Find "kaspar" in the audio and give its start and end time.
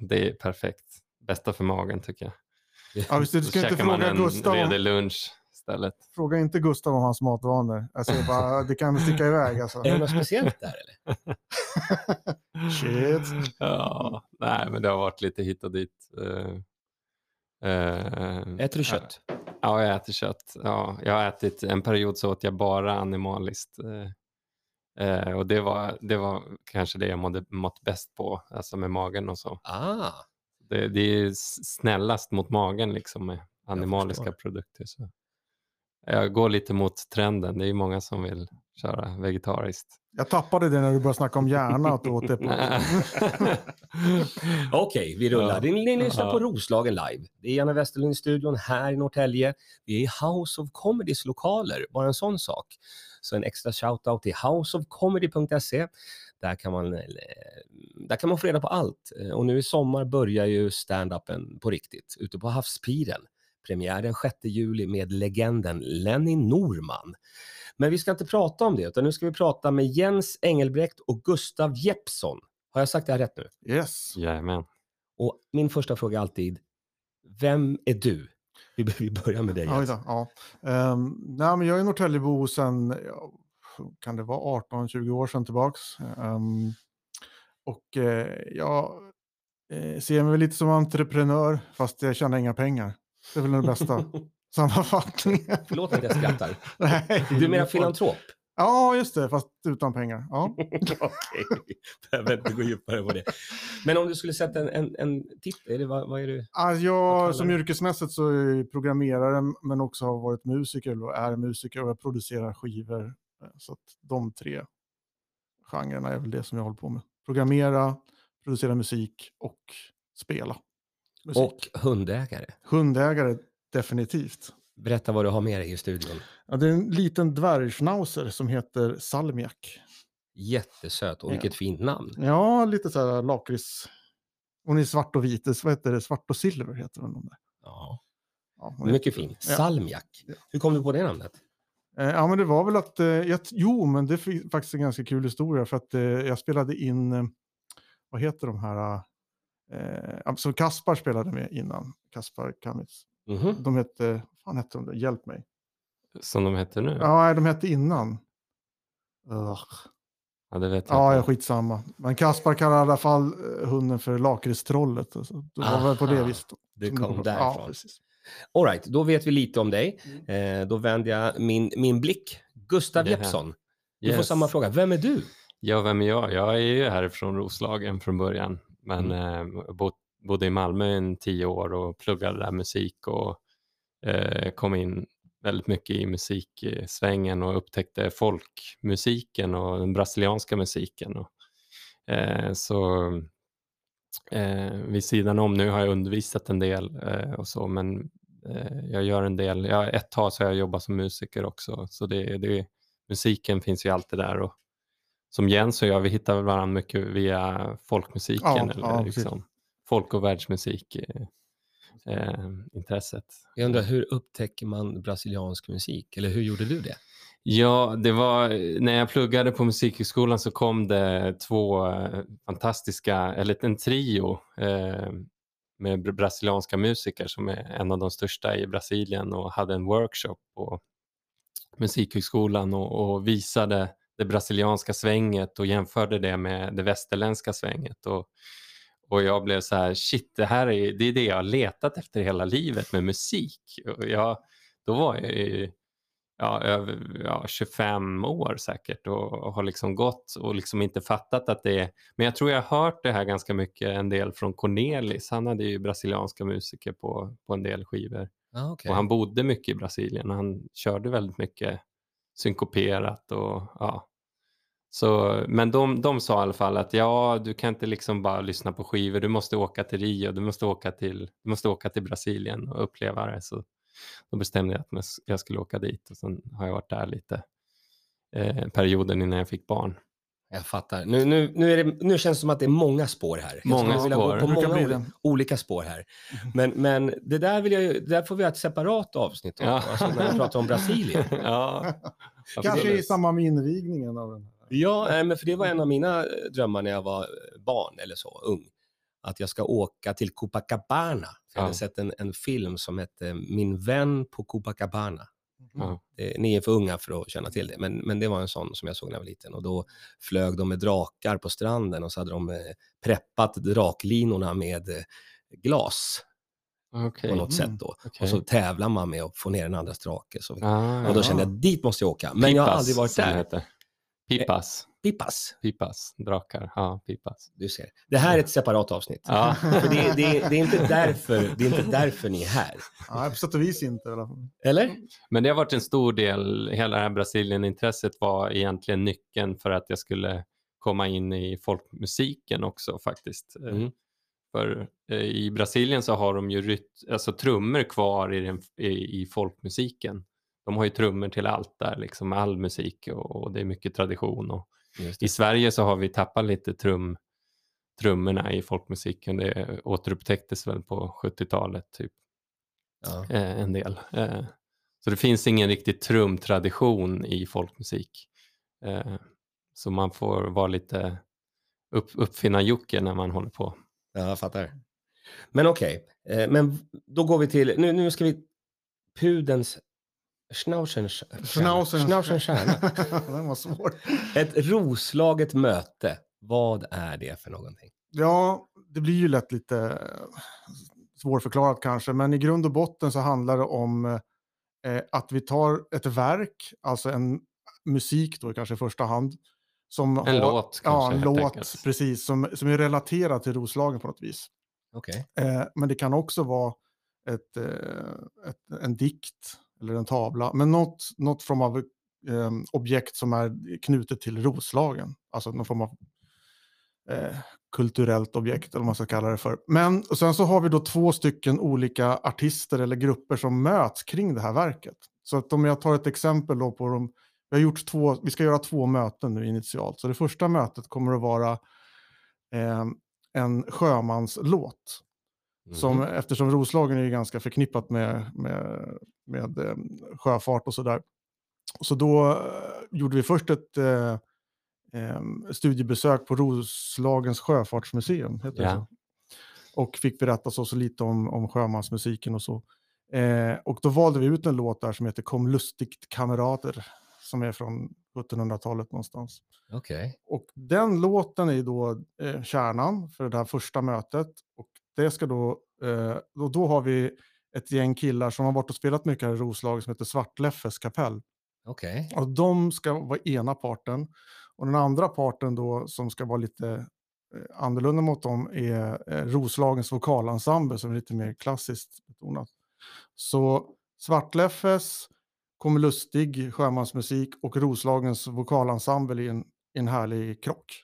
150.52-150.94, 152.10-152.54, 162.14-162.54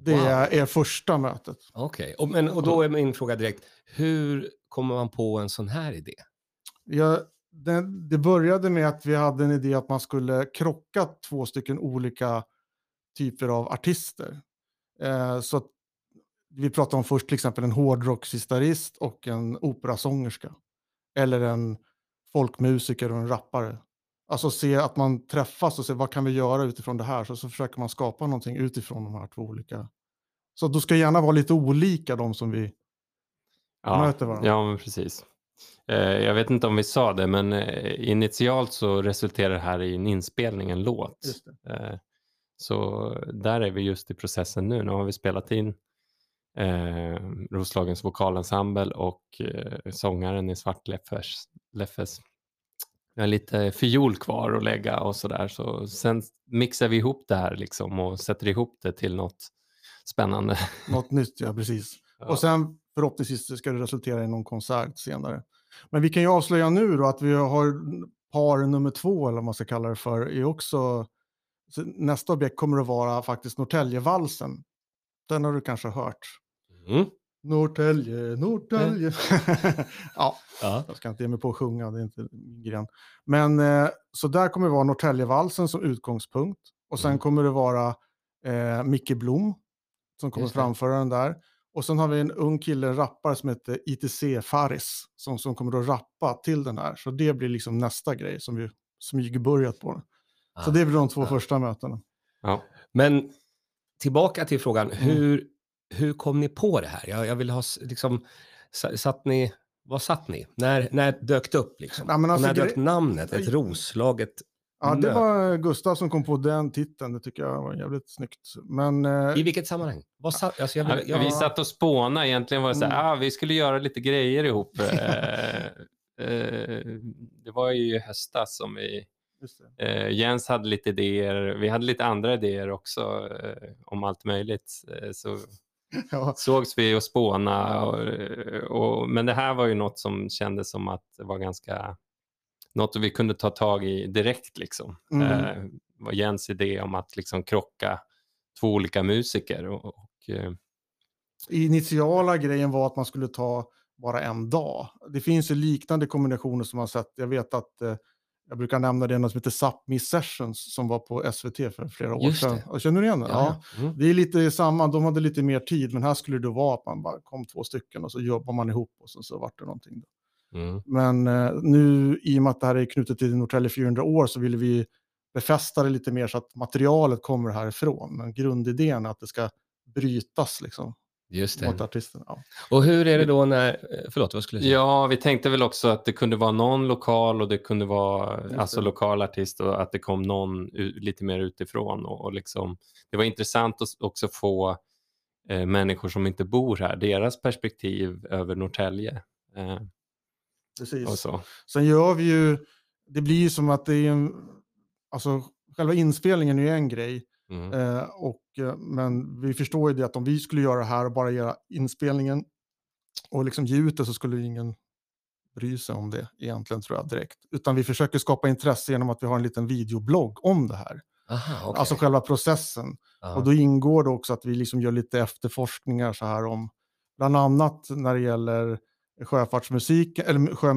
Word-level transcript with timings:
Det 0.00 0.12
Wow. 0.14 0.26
är, 0.26 0.66
första 0.66 1.18
mötet. 1.18 1.56
Okej, 1.72 2.14
och, 2.14 2.28
men, 2.28 2.48
och 2.48 2.62
då 2.62 2.82
är 2.82 2.88
min 2.88 3.14
fråga 3.14 3.36
direkt, 3.36 3.64
hur 3.84 4.50
kommer 4.70 4.94
man 4.94 5.08
på 5.08 5.38
en 5.38 5.48
sån 5.48 5.68
här 5.68 5.92
idé? 5.92 6.14
Ja, 6.84 7.18
det, 7.52 8.08
det 8.08 8.18
började 8.18 8.70
med 8.70 8.88
att 8.88 9.06
vi 9.06 9.14
hade 9.14 9.44
en 9.44 9.50
idé 9.50 9.74
att 9.74 9.88
man 9.88 10.00
skulle 10.00 10.46
krocka 10.54 11.08
två 11.28 11.46
stycken 11.46 11.78
olika 11.78 12.44
typer 13.18 13.48
av 13.48 13.68
artister. 13.68 14.40
Eh, 15.00 15.40
så 15.40 15.56
att 15.56 15.66
vi 16.54 16.70
pratade 16.70 16.96
om 16.96 17.04
först 17.04 17.28
till 17.28 17.34
exempel 17.34 17.64
en 17.64 17.72
hårdrocksgitarrist 17.72 18.96
och 18.96 19.28
en 19.28 19.56
operasångerska. 19.56 20.54
Eller 21.14 21.40
en 21.40 21.76
folkmusiker 22.32 23.12
och 23.12 23.18
en 23.18 23.28
rappare. 23.28 23.78
Alltså 24.28 24.50
se 24.50 24.76
att 24.76 24.96
man 24.96 25.26
träffas 25.26 25.78
och 25.78 25.86
se 25.86 25.92
vad 25.92 26.12
kan 26.12 26.24
vi 26.24 26.30
göra 26.30 26.62
utifrån 26.62 26.96
det 26.96 27.04
här. 27.04 27.24
Så, 27.24 27.36
så 27.36 27.48
försöker 27.48 27.80
man 27.80 27.88
skapa 27.88 28.26
någonting 28.26 28.56
utifrån 28.56 29.04
de 29.04 29.14
här 29.14 29.26
två 29.26 29.42
olika. 29.42 29.88
Så 30.54 30.68
då 30.68 30.80
ska 30.80 30.96
gärna 30.96 31.20
vara 31.20 31.32
lite 31.32 31.52
olika 31.52 32.16
de 32.16 32.34
som 32.34 32.50
vi 32.50 32.72
Ja, 33.82 34.00
möter 34.06 34.26
varandra. 34.26 34.48
ja 34.48 34.64
men 34.64 34.78
precis. 34.78 35.24
Eh, 35.88 35.98
jag 35.98 36.34
vet 36.34 36.50
inte 36.50 36.66
om 36.66 36.76
vi 36.76 36.84
sa 36.84 37.12
det, 37.12 37.26
men 37.26 37.52
eh, 37.52 38.10
initialt 38.10 38.72
så 38.72 39.02
resulterar 39.02 39.54
det 39.54 39.60
här 39.60 39.82
i 39.82 39.94
en 39.94 40.06
inspelning, 40.06 40.70
en 40.70 40.82
låt. 40.82 41.18
Eh, 41.68 41.98
så 42.56 43.08
där 43.32 43.60
är 43.60 43.70
vi 43.70 43.82
just 43.82 44.10
i 44.10 44.14
processen 44.14 44.68
nu. 44.68 44.82
Nu 44.82 44.90
har 44.90 45.04
vi 45.04 45.12
spelat 45.12 45.50
in 45.50 45.74
eh, 46.56 47.14
Roslagens 47.50 48.04
vokalensemble 48.04 48.94
och 48.94 49.22
eh, 49.40 49.90
sångaren 49.90 50.50
i 50.50 50.56
Svartleffes. 50.56 51.44
Leffes. 51.72 52.18
Vi 53.14 53.22
har 53.22 53.26
lite 53.26 53.72
fiol 53.72 54.16
kvar 54.16 54.52
att 54.52 54.64
lägga 54.64 55.00
och 55.00 55.16
sådär. 55.16 55.48
Så 55.48 55.86
sen 55.86 56.22
mixar 56.46 56.88
vi 56.88 56.96
ihop 56.96 57.24
det 57.28 57.36
här 57.36 57.56
liksom 57.56 57.98
och 58.00 58.20
sätter 58.20 58.48
ihop 58.48 58.78
det 58.82 58.92
till 58.92 59.14
något 59.16 59.48
spännande. 60.10 60.58
Något 60.88 61.10
nytt, 61.10 61.40
ja 61.40 61.54
precis. 61.54 61.96
Ja. 62.22 62.26
Och 62.26 62.38
sen 62.38 62.78
förhoppningsvis 62.94 63.58
ska 63.58 63.72
det 63.72 63.82
resultera 63.82 64.24
i 64.24 64.28
någon 64.28 64.44
konsert 64.44 64.98
senare. 64.98 65.42
Men 65.90 66.02
vi 66.02 66.08
kan 66.10 66.22
ju 66.22 66.28
avslöja 66.28 66.70
nu 66.70 66.96
då 66.96 67.06
att 67.06 67.22
vi 67.22 67.32
har 67.34 67.74
par 68.32 68.66
nummer 68.66 68.90
två, 68.90 69.28
eller 69.28 69.36
vad 69.36 69.44
man 69.44 69.54
ska 69.54 69.64
kalla 69.64 69.88
det 69.88 69.96
för, 69.96 70.20
är 70.28 70.44
också... 70.44 71.06
så 71.70 71.82
Nästa 71.82 72.32
objekt 72.32 72.56
kommer 72.56 72.80
att 72.80 72.86
vara 72.86 73.22
faktiskt 73.22 73.58
Norrtäljevalsen. 73.58 74.64
Den 75.28 75.44
har 75.44 75.52
du 75.52 75.60
kanske 75.60 75.88
hört. 75.88 76.18
Mm. 76.88 77.06
Norrtälje, 77.42 78.36
Norrtälje. 78.36 79.12
ja, 80.16 80.36
Ja. 80.62 80.84
jag 80.88 80.96
ska 80.96 81.08
inte 81.08 81.22
ge 81.22 81.28
mig 81.28 81.38
på 81.40 81.50
att 81.50 81.56
sjunga, 81.56 81.90
det 81.90 81.98
är 81.98 82.02
inte 82.02 82.28
min 82.32 82.62
gren. 82.62 82.86
Men 83.24 83.58
eh, 83.60 83.88
så 84.12 84.28
där 84.28 84.48
kommer 84.48 84.66
det 84.66 84.72
vara 84.72 84.84
Norrtäljevalsen 84.84 85.68
som 85.68 85.82
utgångspunkt. 85.84 86.60
Och 86.90 87.00
sen 87.00 87.10
Mm. 87.10 87.18
kommer 87.18 87.42
det 87.42 87.50
vara 87.50 87.94
eh, 88.46 88.82
Micke 88.84 89.16
Blom 89.16 89.54
som 90.20 90.30
kommer 90.30 90.46
framföra 90.46 90.98
den 90.98 91.08
där. 91.08 91.36
Och 91.74 91.84
sen 91.84 91.98
har 91.98 92.08
vi 92.08 92.20
en 92.20 92.30
ung 92.32 92.58
kille, 92.58 92.86
en 92.88 92.96
rappare 92.96 93.36
som 93.36 93.48
heter 93.48 93.78
ITC 93.86 94.42
Faris 94.42 95.04
som, 95.16 95.38
som 95.38 95.54
kommer 95.54 95.80
att 95.80 95.88
rappa 95.88 96.34
till 96.44 96.64
den 96.64 96.78
här. 96.78 96.94
Så 96.96 97.10
det 97.10 97.32
blir 97.34 97.48
liksom 97.48 97.78
nästa 97.78 98.14
grej 98.14 98.40
som 98.40 98.56
vi 98.56 98.68
smygbörjat 98.98 99.78
på. 99.78 100.02
Så 100.64 100.70
Ah. 100.70 100.72
det 100.74 100.86
blir 100.86 100.96
de 100.96 101.08
två 101.08 101.22
Ah. 101.22 101.26
första 101.26 101.58
mötena. 101.58 102.00
Ja. 102.42 102.62
Men 102.92 103.32
tillbaka 104.00 104.44
till 104.44 104.60
frågan, 104.60 104.90
Mm. 104.90 104.98
hur 105.16 105.46
hur 105.94 106.12
kom 106.12 106.40
ni 106.40 106.48
på 106.48 106.80
det 106.80 106.86
här? 106.88 107.04
Jag, 107.08 107.26
jag 107.26 107.36
vill 107.36 107.50
ha 107.50 107.62
liksom, 107.80 108.24
sa- 108.70 108.96
satt 108.96 109.24
ni, 109.24 109.52
vad 109.84 110.02
satt 110.02 110.28
ni? 110.28 110.46
När, 110.54 110.88
när 110.92 111.18
dök 111.22 111.52
det 111.52 111.58
upp 111.58 111.80
liksom? 111.80 112.04
Ja, 112.08 112.14
alltså, 112.14 112.46
när 112.46 112.54
dök 112.54 112.76
namnet, 112.76 113.32
ett 113.32 113.48
roslaget 113.48 114.34
Ja, 114.80 114.94
det 114.94 115.10
var 115.10 115.56
Gustav 115.56 115.94
som 115.94 116.10
kom 116.10 116.24
på 116.24 116.36
den 116.36 116.72
titeln. 116.72 117.12
Det 117.12 117.20
tycker 117.20 117.42
jag 117.42 117.62
var 117.62 117.74
jävligt 117.74 118.08
snyggt. 118.10 118.54
Men 118.64 119.04
eh, 119.04 119.38
I 119.38 119.42
vilket 119.42 119.66
sammanhang? 119.66 120.02
Vad 120.18 120.34
sa, 120.34 120.46
alltså 120.60 120.78
jag 120.78 120.84
vill, 120.96 121.08
jag, 121.10 121.18
Vi 121.18 121.30
satt 121.30 121.58
och 121.58 121.66
spånade. 121.66 122.28
Egentligen 122.28 122.62
var 122.62 122.70
det 122.70 122.74
så 122.74 122.84
här, 122.84 122.92
Mm. 123.00 123.06
ah, 123.06 123.14
vi 123.14 123.30
skulle 123.30 123.54
göra 123.54 123.78
lite 123.78 124.00
grejer 124.00 124.44
ihop. 124.44 124.78
Eh, 124.80 125.64
eh, 126.26 126.84
det 127.44 127.50
var 127.54 127.70
ju 127.70 127.96
i 127.96 127.98
höstas 127.98 128.56
som 128.56 128.74
vi... 128.74 129.06
Eh, 129.78 130.08
Jens 130.10 130.48
hade 130.48 130.68
lite 130.68 130.88
idéer. 130.88 131.56
Vi 131.60 131.68
hade 131.68 131.84
lite 131.84 132.04
andra 132.04 132.34
idéer 132.34 132.70
också 132.70 133.28
eh, 133.42 133.68
om 133.86 134.04
allt 134.04 134.24
möjligt. 134.24 134.72
Eh, 135.02 135.10
så 135.12 135.38
Ja, 136.10 136.34
sågs 136.36 136.78
vi 136.78 136.94
och 136.94 137.02
spåna. 137.02 137.84
Och, 137.84 137.98
och, 138.70 139.08
men 139.10 139.26
det 139.26 139.32
här 139.34 139.54
var 139.54 139.66
ju 139.66 139.74
något 139.74 139.98
som 139.98 140.28
kändes 140.30 140.70
som 140.70 140.88
att 140.88 141.04
det 141.16 141.24
var 141.24 141.38
ganska... 141.38 141.96
Något 142.74 142.96
vi 142.96 143.10
kunde 143.10 143.34
ta 143.34 143.50
tag 143.50 143.84
i 143.84 144.06
direkt. 144.06 144.58
Liksom. 144.58 144.96
Mm. 145.12 145.26
Eh, 145.28 145.64
var 145.98 146.12
Jens 146.12 146.50
idé 146.50 146.80
om 146.80 146.94
att 146.94 147.16
liksom 147.16 147.42
krocka 147.42 148.00
två 148.60 148.74
olika 148.74 149.02
musiker. 149.02 149.68
Och, 149.68 149.84
och, 149.84 150.08
eh, 150.28 150.52
initiala 151.48 152.36
grejen 152.36 152.70
var 152.70 152.86
att 152.86 152.96
man 152.96 153.04
skulle 153.04 153.28
ta 153.28 153.70
bara 153.96 154.20
en 154.20 154.50
dag. 154.50 154.88
Det 155.12 155.20
finns 155.20 155.50
ju 155.50 155.54
liknande 155.54 156.06
kombinationer 156.06 156.64
som 156.64 156.76
man 156.76 156.88
sett. 156.88 157.12
Jag 157.14 157.26
vet 157.26 157.54
att 157.54 157.82
eh, 157.82 157.96
jag 158.48 158.58
brukar 158.58 158.78
nämna 158.78 159.06
det 159.06 159.18
något 159.18 159.32
som 159.32 159.38
heter 159.38 159.50
Sápmi 159.50 159.98
Sessions 159.98 160.74
som 160.74 160.88
var 160.88 160.98
på 160.98 161.32
SVT 161.32 161.56
för 161.56 161.88
flera 161.88 162.14
år 162.14 162.24
Just 162.24 162.40
sedan. 162.40 162.58
det. 162.72 162.80
Känner 162.80 163.00
du 163.00 163.06
igen 163.06 163.20
det? 163.20 163.28
Ja. 163.28 163.62
ja. 163.76 163.82
Mm. 163.82 163.98
Det 163.98 164.10
är 164.10 164.14
lite 164.14 164.50
samma, 164.50 164.86
de 164.86 165.04
hade 165.04 165.20
lite 165.20 165.42
mer 165.42 165.60
tid, 165.60 165.92
men 165.94 166.02
här 166.02 166.14
skulle 166.14 166.38
det 166.38 166.48
vara 166.48 166.74
att 166.74 166.86
man 166.86 167.02
bara 167.02 167.20
kom 167.20 167.46
två 167.46 167.64
stycken 167.64 168.04
och 168.04 168.12
så 168.12 168.20
jobbar 168.20 168.52
man 168.52 168.70
ihop 168.70 168.90
och 168.98 169.10
så, 169.10 169.22
så 169.22 169.38
vart 169.38 169.58
det 169.58 169.64
någonting. 169.64 170.02
Mm. 170.54 170.82
Men 170.86 171.26
eh, 171.26 171.52
nu 171.62 172.18
i 172.22 172.38
och 172.38 172.42
med 172.42 172.50
att 172.50 172.60
det 172.60 172.66
här 172.66 172.74
är 172.74 172.84
knutet 172.84 173.18
till 173.18 173.36
Norrtälje 173.36 173.68
400 173.70 174.02
år 174.02 174.26
så 174.26 174.40
vill 174.40 174.56
vi 174.56 174.86
befästa 175.34 175.82
det 175.82 175.90
lite 175.90 176.12
mer 176.12 176.26
så 176.26 176.38
att 176.38 176.54
materialet 176.54 177.22
kommer 177.22 177.50
härifrån. 177.50 178.16
Men 178.16 178.32
grundidén 178.34 179.06
är 179.06 179.10
att 179.10 179.20
det 179.20 179.26
ska 179.26 179.50
brytas 179.94 180.60
liksom 180.60 180.94
Just 181.32 181.62
mot 181.62 181.78
det. 181.78 181.84
artisten. 181.84 182.22
Ja. 182.26 182.42
Och 182.70 182.84
hur 182.84 183.06
är 183.06 183.18
det 183.18 183.24
då 183.24 183.44
när, 183.44 183.68
eh, 183.68 184.10
förlåt 184.10 184.34
vad 184.34 184.42
skulle 184.42 184.60
du 184.60 184.62
säga? 184.62 184.74
Ja, 184.74 185.06
vi 185.06 185.16
tänkte 185.16 185.48
väl 185.50 185.62
också 185.62 185.88
att 185.88 186.04
det 186.04 186.12
kunde 186.12 186.36
vara 186.36 186.52
någon 186.52 186.88
lokal 186.88 187.42
och 187.42 187.48
det 187.48 187.58
kunde 187.58 187.84
vara 187.84 188.42
Just 188.42 188.54
alltså 188.58 188.80
det. 188.80 188.84
lokal 188.84 189.22
artist 189.22 189.60
och 189.60 189.82
att 189.82 189.92
det 189.92 189.98
kom 189.98 190.22
någon 190.22 190.64
lite 190.74 191.24
mer 191.24 191.38
utifrån. 191.38 192.04
Och, 192.06 192.20
och 192.24 192.32
liksom, 192.32 192.76
det 193.10 193.16
var 193.16 193.24
intressant 193.24 193.82
att 193.82 193.88
också 194.02 194.28
få 194.32 194.76
eh, 195.48 195.66
människor 195.66 196.08
som 196.08 196.26
inte 196.26 196.44
bor 196.44 196.76
här, 196.76 196.96
deras 196.96 197.42
perspektiv 197.42 198.26
över 198.26 198.54
Norrtälje. 198.54 199.22
Eh, 199.56 199.78
Precis. 200.80 201.20
så. 201.20 201.40
Sen 201.72 201.84
gör 201.84 202.14
vi 202.14 202.24
ju, 202.24 202.58
det 203.06 203.20
blir 203.20 203.36
ju 203.36 203.50
som 203.50 203.70
att 203.70 203.86
det 203.86 203.94
är 203.94 204.10
en, 204.10 204.32
alltså 205.10 205.42
själva 205.76 205.94
inspelningen 205.94 206.58
är 206.58 206.62
ju 206.62 206.68
en 206.68 206.88
grej. 206.88 207.26
Mm. 207.50 207.72
Eh, 207.72 208.02
och, 208.02 208.42
eh, 208.58 208.76
men 208.76 209.40
vi 209.40 209.54
förstår 209.54 209.90
ju 209.90 209.96
det 209.96 210.04
att 210.04 210.16
om 210.16 210.24
vi 210.24 210.38
skulle 210.38 210.62
göra 210.62 210.78
det 210.78 210.84
här 210.84 211.04
och 211.04 211.12
bara 211.12 211.30
göra 211.30 211.56
inspelningen 211.68 212.44
och 213.30 213.44
liksom 213.44 213.66
ge 213.66 213.76
ut 213.76 213.96
det 213.96 214.04
så 214.04 214.14
skulle 214.14 214.42
ingen 214.42 214.74
bry 215.54 215.78
sig 215.78 215.94
om 215.94 216.10
det 216.10 216.28
egentligen 216.38 216.82
tror 216.82 216.98
jag 216.98 217.08
direkt. 217.08 217.38
Utan 217.50 217.74
vi 217.74 217.84
försöker 217.84 218.18
skapa 218.18 218.48
intresse 218.48 218.92
genom 218.92 219.10
att 219.10 219.22
vi 219.22 219.26
har 219.26 219.36
en 219.36 219.42
liten 219.42 219.66
videoblogg 219.66 220.44
om 220.44 220.68
det 220.68 220.76
här. 220.76 221.00
Aha, 221.30 221.68
okej. 221.68 221.80
Alltså 221.80 221.94
själva 221.94 222.20
processen. 222.20 222.96
Ja. 223.20 223.34
Och 223.34 223.44
då 223.44 223.52
ingår 223.52 224.04
det 224.04 224.10
också 224.10 224.32
att 224.32 224.44
vi 224.44 224.54
liksom 224.54 224.80
gör 224.80 224.92
lite 224.92 225.20
efterforskningar 225.20 226.12
så 226.12 226.26
här 226.26 226.46
om 226.46 226.70
bland 227.18 227.36
annat 227.36 227.86
när 227.90 228.14
det 228.14 228.20
gäller 228.20 228.78
sjöfartsmusik 229.24 230.18
eller 230.18 230.54
sjö, 230.54 230.74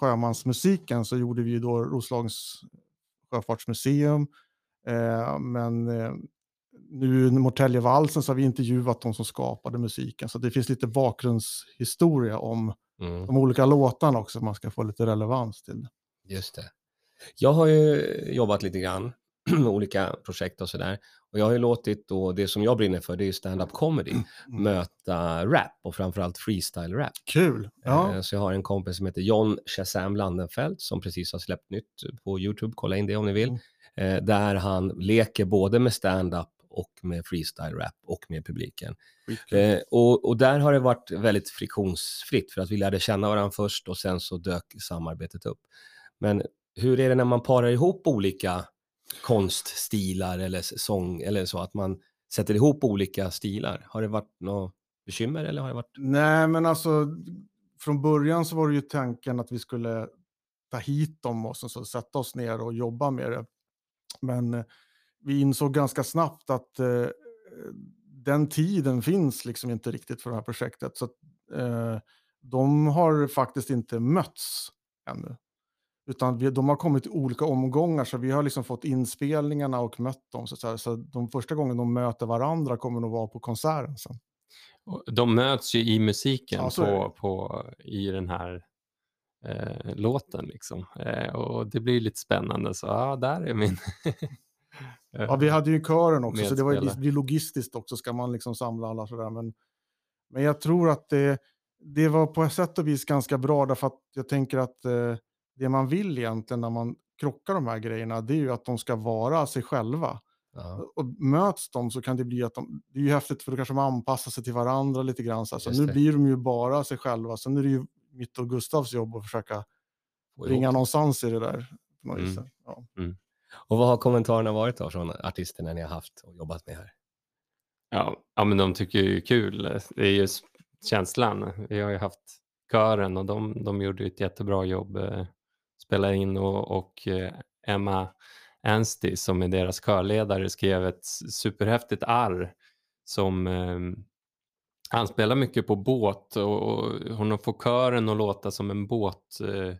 sjömansmusiken 0.00 1.04
så 1.04 1.16
gjorde 1.16 1.42
vi 1.42 1.50
ju 1.50 1.58
då 1.58 1.84
Roslagens 1.84 2.60
sjöfartsmuseum. 3.30 4.26
Eh, 4.86 5.38
men 5.38 5.88
eh, 5.88 6.12
nu 6.90 7.26
i 7.26 7.30
Norrtäljevalsen 7.30 8.22
så 8.22 8.32
har 8.32 8.36
vi 8.36 8.42
intervjuat 8.42 9.00
de 9.00 9.14
som 9.14 9.24
skapade 9.24 9.78
musiken 9.78 10.28
så 10.28 10.38
det 10.38 10.50
finns 10.50 10.68
lite 10.68 10.86
bakgrundshistoria 10.86 12.38
om 12.38 12.72
Mm. 13.00 13.26
de 13.26 13.36
olika 13.36 13.66
låtarna 13.66 14.18
också 14.18 14.40
man 14.44 14.54
ska 14.54 14.70
få 14.70 14.82
lite 14.82 15.06
relevans 15.06 15.62
till 15.62 15.80
det. 15.82 15.88
Just 16.34 16.54
det. 16.54 16.64
Jag 17.36 17.52
har 17.52 17.66
ju 17.66 18.02
jobbat 18.32 18.62
lite 18.62 18.78
grann 18.80 19.12
olika 19.66 20.16
projekt 20.24 20.60
och 20.60 20.68
sådär. 20.68 20.98
Och 21.32 21.38
jag 21.38 21.44
har 21.44 21.52
ju 21.52 21.58
låtit 21.58 22.08
då, 22.08 22.32
det 22.32 22.48
som 22.48 22.62
jag 22.62 22.76
brinner 22.76 23.00
för, 23.00 23.16
det 23.16 23.28
är 23.28 23.32
stand-up 23.32 23.72
comedy, 23.72 24.10
Mm. 24.10 24.62
möta 24.62 25.46
rap 25.46 25.72
och 25.82 25.94
framförallt 25.94 26.38
freestyle-rap. 26.38 27.12
Kul! 27.32 27.70
Ja. 27.84 28.14
Eh, 28.14 28.20
Så 28.20 28.34
jag 28.34 28.40
har 28.40 28.52
en 28.52 28.62
kompis 28.62 28.96
som 28.96 29.06
heter 29.06 29.20
John 29.20 29.58
Shazam 29.66 30.16
Landenfelt 30.16 30.80
som 30.80 31.00
precis 31.00 31.32
har 31.32 31.38
släppt 31.38 31.70
nytt 31.70 31.86
på 32.24 32.40
YouTube, 32.40 32.72
kolla 32.76 32.96
in 32.96 33.06
det 33.06 33.16
om 33.16 33.26
ni 33.26 33.32
vill. 33.32 33.48
Mm. 33.48 34.16
Eh, 34.16 34.22
Där 34.24 34.54
han 34.54 34.88
leker 34.88 35.44
både 35.44 35.78
med 35.78 35.92
stand-up 35.92 36.48
och 36.68 36.90
med 37.02 37.24
freestyle-rap 37.26 37.94
och 38.06 38.20
med 38.28 38.46
publiken. 38.46 38.94
Eh, 39.50 39.78
och, 39.90 40.24
och 40.28 40.36
där 40.36 40.58
har 40.58 40.72
det 40.72 40.78
varit 40.78 41.10
väldigt 41.10 41.50
friktionsfritt 41.50 42.52
för 42.52 42.60
att 42.60 42.70
vi 42.70 42.76
lärde 42.76 43.00
känna 43.00 43.28
varandra 43.28 43.50
först 43.50 43.88
och 43.88 43.98
sen 43.98 44.20
så 44.20 44.36
dök 44.38 44.64
samarbetet 44.80 45.46
upp. 45.46 45.58
Men 46.20 46.42
hur 46.76 47.00
är 47.00 47.08
det 47.08 47.14
när 47.14 47.24
man 47.24 47.42
parar 47.42 47.68
ihop 47.68 48.06
olika 48.06 48.64
konststilar 49.22 50.38
eller 50.38 50.62
sång 50.62 51.20
eller 51.20 51.44
så 51.44 51.58
att 51.58 51.74
man 51.74 51.98
sätter 52.34 52.54
ihop 52.54 52.84
olika 52.84 53.30
stilar? 53.30 53.86
Har 53.88 54.02
det 54.02 54.08
varit 54.08 54.40
något 54.40 54.74
bekymmer 55.06 55.44
eller 55.44 55.62
har 55.62 55.68
det 55.68 55.74
varit? 55.74 55.94
Nej, 55.98 56.48
men 56.48 56.66
alltså 56.66 57.06
från 57.80 58.02
början 58.02 58.44
så 58.44 58.56
var 58.56 58.68
det 58.68 58.74
ju 58.74 58.80
tanken 58.80 59.40
att 59.40 59.52
vi 59.52 59.58
skulle 59.58 60.08
ta 60.70 60.78
hit 60.78 61.22
dem 61.22 61.46
och 61.46 61.56
sen 61.56 61.68
så 61.68 61.84
sätta 61.84 62.18
oss 62.18 62.34
ner 62.34 62.60
och 62.60 62.74
jobba 62.74 63.10
med 63.10 63.30
det. 63.30 63.46
Men 64.20 64.54
eh, 64.54 64.64
vi 65.20 65.40
insåg 65.40 65.74
ganska 65.74 66.04
snabbt 66.04 66.50
att 66.50 66.78
eh, 66.78 67.06
den 68.04 68.48
tiden 68.48 69.02
finns 69.02 69.44
liksom 69.44 69.70
inte 69.70 69.90
riktigt 69.90 70.22
för 70.22 70.30
det 70.30 70.36
här 70.36 70.42
projektet. 70.42 70.96
Så 70.96 71.04
att, 71.04 71.14
eh, 71.54 71.98
de 72.40 72.86
har 72.86 73.26
faktiskt 73.26 73.70
inte 73.70 74.00
mötts 74.00 74.68
ännu. 75.10 75.36
Utan 76.06 76.38
vi, 76.38 76.50
de 76.50 76.68
har 76.68 76.76
kommit 76.76 77.06
i 77.06 77.08
olika 77.08 77.44
omgångar 77.44 78.04
så 78.04 78.18
vi 78.18 78.30
har 78.30 78.42
liksom 78.42 78.64
fått 78.64 78.84
inspelningarna 78.84 79.80
och 79.80 80.00
mött 80.00 80.32
dem. 80.32 80.46
Så, 80.46 80.78
så 80.78 80.96
de 80.96 81.28
första 81.28 81.54
gången 81.54 81.76
de 81.76 81.92
möter 81.92 82.26
varandra 82.26 82.76
kommer 82.76 83.00
nog 83.00 83.10
vara 83.10 83.26
på 83.26 83.40
konserten 83.40 83.96
sen. 83.96 84.18
De 85.06 85.34
möts 85.34 85.74
ju 85.74 85.80
i 85.80 85.98
musiken 85.98 86.70
Ja, 86.76 86.84
på, 86.84 87.10
på, 87.10 87.64
i 87.84 88.06
den 88.06 88.28
här 88.28 88.64
eh, 89.44 89.94
låten. 89.94 90.46
Liksom. 90.46 90.86
Eh, 90.96 91.34
och 91.34 91.66
det 91.66 91.80
blir 91.80 92.00
lite 92.00 92.18
spännande. 92.18 92.74
Så 92.74 92.86
ja, 92.86 93.16
där 93.16 93.40
är 93.40 93.54
min... 93.54 93.76
Ja, 95.10 95.36
vi 95.36 95.48
hade 95.48 95.70
ju 95.70 95.84
kören 95.84 96.24
också, 96.24 96.44
så 96.44 96.54
det 96.54 96.62
var 96.62 96.74
det 96.74 96.96
blir 96.96 97.12
logistiskt 97.12 97.74
också, 97.74 97.96
ska 97.96 98.12
man 98.12 98.32
liksom 98.32 98.54
samla 98.54 98.88
alla 98.88 99.06
sådär. 99.06 99.30
Men, 99.30 99.52
men 100.30 100.42
jag 100.42 100.60
tror 100.60 100.90
att 100.90 101.08
det, 101.08 101.38
det 101.80 102.08
var 102.08 102.26
på 102.26 102.42
ett 102.42 102.52
sätt 102.52 102.78
och 102.78 102.88
vis 102.88 103.04
ganska 103.04 103.38
bra, 103.38 103.66
därför 103.66 103.86
att 103.86 104.00
jag 104.14 104.28
tänker 104.28 104.58
att 104.58 104.84
eh, 104.84 105.16
det 105.54 105.68
man 105.68 105.88
vill 105.88 106.18
egentligen 106.18 106.60
när 106.60 106.70
man 106.70 106.96
krockar 107.20 107.54
de 107.54 107.66
här 107.66 107.78
grejerna, 107.78 108.20
det 108.20 108.34
är 108.34 108.38
ju 108.38 108.52
att 108.52 108.64
de 108.64 108.78
ska 108.78 108.96
vara 108.96 109.46
sig 109.46 109.62
själva. 109.62 110.20
Ja, 110.54 110.92
Och 110.96 111.06
möts 111.06 111.70
de 111.70 111.90
så 111.90 112.02
kan 112.02 112.16
det 112.16 112.24
bli 112.24 112.42
att 112.42 112.54
de, 112.54 112.82
det 112.88 112.98
är 112.98 113.02
ju 113.02 113.10
häftigt 113.10 113.42
för 113.42 113.50
då 113.50 113.56
kanske 113.56 113.74
de 113.74 113.78
anpassar 113.78 114.30
sig 114.30 114.44
till 114.44 114.52
varandra 114.52 115.02
lite 115.02 115.22
grann. 115.22 115.46
Så, 115.46 115.60
så 115.60 115.70
nu 115.70 115.86
det. 115.86 115.92
blir 115.92 116.12
de 116.12 116.26
ju 116.26 116.36
bara 116.36 116.84
sig 116.84 116.98
själva, 116.98 117.36
sen 117.36 117.56
är 117.56 117.62
det 117.62 117.68
ju 117.68 117.84
mitt 118.10 118.38
och 118.38 118.50
Gustavs 118.50 118.92
jobb 118.92 119.16
att 119.16 119.22
försöka 119.22 119.64
ihop. 120.46 120.62
någonstans 120.62 121.24
i 121.24 121.30
det 121.30 121.40
där. 121.40 121.66
På 122.02 122.08
något 122.08 122.18
vis. 122.18 122.36
Mm. 122.36 122.50
Ja. 122.66 122.84
Och 123.68 123.78
vad 123.78 123.88
har 123.88 123.96
kommentarerna 123.96 124.52
varit 124.52 124.76
då 124.76 124.90
från 124.90 125.10
artisterna 125.10 125.72
ni 125.72 125.80
har 125.80 125.88
haft 125.88 126.20
och 126.24 126.34
jobbat 126.34 126.66
med 126.66 126.76
här? 126.76 126.92
Ja, 127.90 128.16
ja, 128.36 128.44
men 128.44 128.58
de 128.58 128.74
tycker 128.74 128.98
ju 128.98 129.20
kul. 129.20 129.62
Det 129.96 130.02
är 130.02 130.10
ju 130.10 130.26
känslan. 130.90 131.52
Vi 131.68 131.80
har 131.80 131.90
ju 131.90 131.98
haft 131.98 132.20
kören 132.72 133.16
och 133.16 133.26
de, 133.26 133.64
de 133.64 133.82
gjorde 133.82 134.02
ju 134.02 134.06
ett 134.06 134.20
jättebra 134.20 134.64
jobb. 134.64 134.98
Eh, 135.92 135.98
spela 135.98 136.14
in 136.14 136.36
och, 136.36 136.70
och 136.78 137.08
eh, 137.08 137.32
Emma 137.66 138.08
Anstey 138.62 139.16
som 139.16 139.42
är 139.42 139.48
deras 139.48 139.80
körledare 139.80 140.50
skrev 140.50 140.86
ett 140.86 141.04
superhäftigt 141.30 142.02
arr 142.06 142.52
som 143.04 143.46
eh, 143.46 143.78
han 144.90 145.06
spelar 145.08 145.36
mycket 145.36 145.66
på 145.66 145.76
båt 145.76 146.36
och, 146.36 146.62
och 146.62 147.16
hon 147.16 147.38
får 147.38 147.52
kören 147.64 148.08
att 148.08 148.16
låta 148.16 148.50
som 148.50 148.70
en 148.70 148.86
båt 148.86 149.40
eh, 149.40 149.76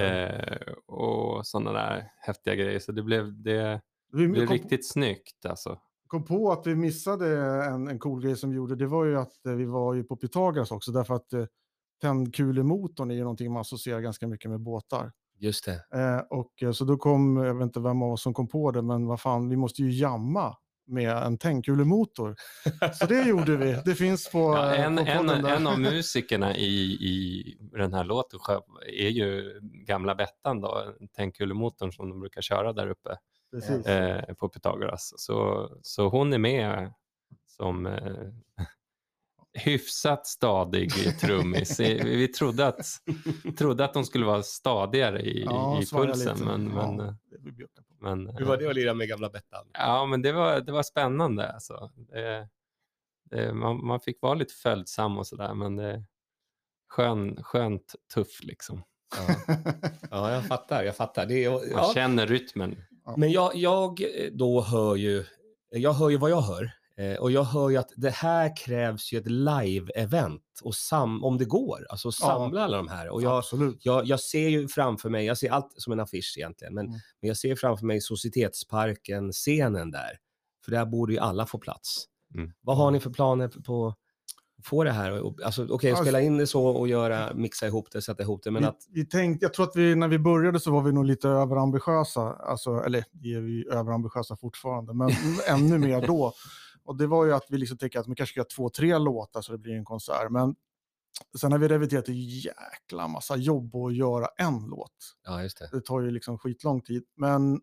eh, 0.00 0.72
och 0.86 1.46
sådana 1.46 1.72
där 1.72 2.12
häftiga 2.16 2.54
grejer. 2.54 2.78
Så 2.78 2.92
det 2.92 3.02
blev, 3.02 3.42
det 3.42 3.80
Vi 4.12 4.28
blev 4.28 4.46
kom- 4.46 4.52
riktigt 4.52 4.88
snyggt 4.88 5.46
alltså. 5.46 5.78
kom 6.06 6.24
på 6.24 6.52
att 6.52 6.66
vi 6.66 6.74
missade 6.74 7.38
en, 7.64 7.88
en 7.88 7.98
cool 7.98 8.22
grej 8.22 8.36
som 8.36 8.50
vi 8.50 8.56
gjorde. 8.56 8.76
Det 8.76 8.86
var 8.86 9.04
ju 9.04 9.18
att 9.18 9.46
eh, 9.46 9.52
vi 9.52 9.64
var 9.64 9.94
ju 9.94 10.04
på 10.04 10.16
Pythagoras 10.16 10.70
också, 10.70 10.92
därför 10.92 11.14
att 11.14 11.32
eh, 11.32 11.44
tändkulemotorn 12.02 13.10
är 13.10 13.14
ju 13.14 13.20
någonting 13.20 13.52
man 13.52 13.60
associerar 13.60 14.00
ganska 14.00 14.26
mycket 14.26 14.50
med 14.50 14.60
båtar. 14.60 15.12
Just 15.38 15.64
det. 15.64 15.98
Eh, 15.98 16.18
och 16.30 16.62
eh, 16.62 16.72
så 16.72 16.84
då 16.84 16.96
kom, 16.96 17.36
jag 17.36 17.54
vet 17.54 17.62
inte 17.62 17.80
vem 17.80 18.02
av 18.02 18.12
oss 18.12 18.22
som 18.22 18.34
kom 18.34 18.48
på 18.48 18.70
det, 18.70 18.82
men 18.82 19.06
vad 19.06 19.20
fan, 19.20 19.48
vi 19.48 19.56
måste 19.56 19.82
ju 19.82 19.90
jamma 19.90 20.56
med 20.86 21.16
en 21.16 21.38
tändkulemotor. 21.38 22.36
Så 22.92 23.06
det 23.06 23.22
gjorde 23.22 23.56
vi. 23.56 23.78
Det 23.84 23.94
finns 23.94 24.30
på, 24.30 24.38
Ja, 24.38 24.74
eh, 24.74 24.84
en, 24.84 24.96
på 24.96 25.02
en, 25.02 25.30
en 25.30 25.66
av 25.66 25.80
musikerna 25.80 26.56
i, 26.56 26.92
i 26.92 27.44
den 27.72 27.94
här 27.94 28.04
låten 28.04 28.40
är 28.86 29.08
ju 29.08 29.60
gamla 29.62 30.14
Bettan, 30.14 30.60
då, 30.60 30.94
tändkulemotorn 31.16 31.92
som 31.92 32.08
de 32.08 32.20
brukar 32.20 32.40
köra 32.40 32.72
där 32.72 32.88
uppe 32.90 33.16
eh, 33.86 34.34
på 34.34 34.48
Pythagoras. 34.48 35.12
Så, 35.16 35.68
så 35.82 36.08
hon 36.08 36.32
är 36.32 36.38
med 36.38 36.92
som 37.46 37.86
eh, 37.86 38.64
hyfsat 39.54 40.26
stadig 40.26 41.18
trummis. 41.20 41.80
vi, 41.80 41.94
vi 42.16 42.28
trodde 42.28 42.66
att, 42.66 42.86
trodde 43.58 43.84
att 43.84 43.94
de 43.94 44.04
skulle 44.04 44.26
vara 44.26 44.42
stadigare 44.42 45.20
i, 45.22 45.42
Ja, 45.44 45.82
i 45.82 45.86
pulsen. 45.86 46.34
lite. 46.34 46.44
Men, 46.44 46.64
men, 46.68 46.98
Ja, 46.98 47.04
eh, 47.06 47.14
på. 47.76 47.82
men, 48.00 48.28
Hur 48.36 48.44
var 48.44 48.56
det 48.56 48.68
att 48.68 48.74
lira 48.74 48.94
med 48.94 49.08
gamla 49.08 49.28
Bettan? 49.28 49.66
Ja, 49.72 50.06
men 50.06 50.22
det 50.22 50.32
var, 50.32 50.60
det 50.60 50.72
var 50.72 50.82
spännande. 50.82 51.52
Alltså. 51.52 51.90
Det, 51.96 52.48
det, 53.30 53.54
man, 53.54 53.86
man 53.86 54.00
fick 54.00 54.22
vara 54.22 54.34
lite 54.34 54.54
följsam 54.54 55.18
och 55.18 55.26
sådär, 55.26 55.54
men 55.54 55.76
det 55.76 56.04
skön, 56.88 57.42
skönt 57.42 57.94
tuff 58.14 58.42
liksom. 58.42 58.82
Ja. 59.16 59.34
ja, 60.10 60.32
jag 60.32 60.46
fattar. 60.46 60.84
Jag 60.84 60.96
fattar. 60.96 61.26
Det 61.26 61.44
är, 61.44 61.50
Man 61.50 61.60
ja. 61.70 61.90
känner 61.94 62.26
rytmen. 62.26 62.84
Men 63.16 63.30
jag, 63.32 63.54
jag 63.56 64.00
då 64.32 64.60
hör 64.62 64.96
ju, 64.96 65.24
jag 65.70 65.92
hör 65.92 66.10
ju 66.10 66.16
vad 66.16 66.30
jag 66.30 66.40
hör. 66.40 66.72
Eh, 67.02 67.16
och 67.18 67.30
jag 67.30 67.44
hör 67.44 67.70
ju 67.70 67.76
att 67.76 67.92
det 67.96 68.10
här 68.10 68.56
krävs 68.56 69.12
ju 69.12 69.18
ett 69.18 69.26
live-event, 69.26 70.40
och 70.62 70.74
sam, 70.74 71.24
om 71.24 71.38
det 71.38 71.44
går, 71.44 71.86
alltså 71.90 72.08
att 72.08 72.14
Ja. 72.20 72.26
samla 72.26 72.64
alla 72.64 72.76
de 72.76 72.88
här. 72.88 73.08
Och 73.08 73.22
jag, 73.22 73.44
jag, 73.80 74.06
jag 74.06 74.20
ser 74.20 74.48
ju 74.48 74.68
framför 74.68 75.10
mig, 75.10 75.26
jag 75.26 75.38
ser 75.38 75.50
allt 75.50 75.72
som 75.76 75.92
en 75.92 76.00
affisch 76.00 76.34
egentligen, 76.38 76.74
men, 76.74 76.86
Mm. 76.86 76.98
men 77.20 77.28
jag 77.28 77.36
ser 77.36 77.56
framför 77.56 77.86
mig 77.86 78.00
Societetsparken, 78.00 79.32
scenen 79.32 79.90
där. 79.90 80.18
För 80.64 80.70
där 80.72 80.84
borde 80.86 81.12
ju 81.12 81.18
alla 81.18 81.46
få 81.46 81.58
plats. 81.58 82.04
Mm. 82.34 82.52
Vad 82.60 82.76
har 82.76 82.90
ni 82.90 83.00
för 83.00 83.10
planer 83.10 83.48
på 83.48 83.86
att 83.88 84.66
få 84.66 84.84
det 84.84 84.90
här? 84.92 85.22
Alltså, 85.44 85.66
Okej, 85.70 85.90
Alltså- 85.90 86.04
spela 86.04 86.20
in 86.20 86.36
det 86.38 86.46
så 86.46 86.66
och 86.66 86.88
göra, 86.88 87.34
mixa 87.34 87.66
ihop 87.66 87.88
det, 87.92 88.02
sätta 88.02 88.22
ihop 88.22 88.42
det, 88.44 88.50
men 88.50 88.62
vi, 88.62 88.68
att... 88.68 88.78
vi 88.90 89.06
tänkte, 89.06 89.44
jag 89.44 89.54
tror 89.54 89.66
att 89.66 89.76
vi, 89.76 89.94
när 89.94 90.08
vi 90.08 90.18
började 90.18 90.60
så 90.60 90.70
var 90.70 90.82
vi 90.82 90.92
nog 90.92 91.04
lite 91.04 91.28
överambitiösa. 91.28 92.20
Alltså, 92.32 92.70
eller 92.86 92.98
är 93.22 93.40
vi 93.40 93.68
överambitiösa 93.68 94.36
fortfarande, 94.36 94.94
men 94.94 95.10
ännu 95.48 95.78
mer 95.78 96.06
då. 96.06 96.32
Och 96.84 96.96
det 96.96 97.06
var 97.06 97.24
ju 97.24 97.32
att 97.32 97.46
vi 97.48 97.58
liksom 97.58 97.78
tänkte 97.78 98.00
att 98.00 98.08
vi 98.08 98.14
kanske 98.14 98.32
ska 98.32 98.40
göra 98.40 98.48
två, 98.56 98.68
tre 98.68 98.98
låtar 98.98 99.40
så 99.40 99.52
det 99.52 99.58
blir 99.58 99.74
en 99.74 99.84
konsert. 99.84 100.30
Men 100.30 100.54
sen 101.40 101.52
har 101.52 101.58
vi 101.58 101.68
reviderat 101.68 102.06
det 102.06 102.12
jäkla 102.12 103.08
massa 103.08 103.36
jobb 103.36 103.76
att 103.76 103.94
göra 103.94 104.26
en 104.36 104.66
låt. 104.66 104.92
Ja, 105.24 105.42
just 105.42 105.58
det. 105.58 105.68
Det 105.72 105.80
tar 105.80 106.00
ju 106.00 106.10
liksom 106.10 106.38
skitlång 106.38 106.80
tid. 106.80 107.04
Men 107.16 107.60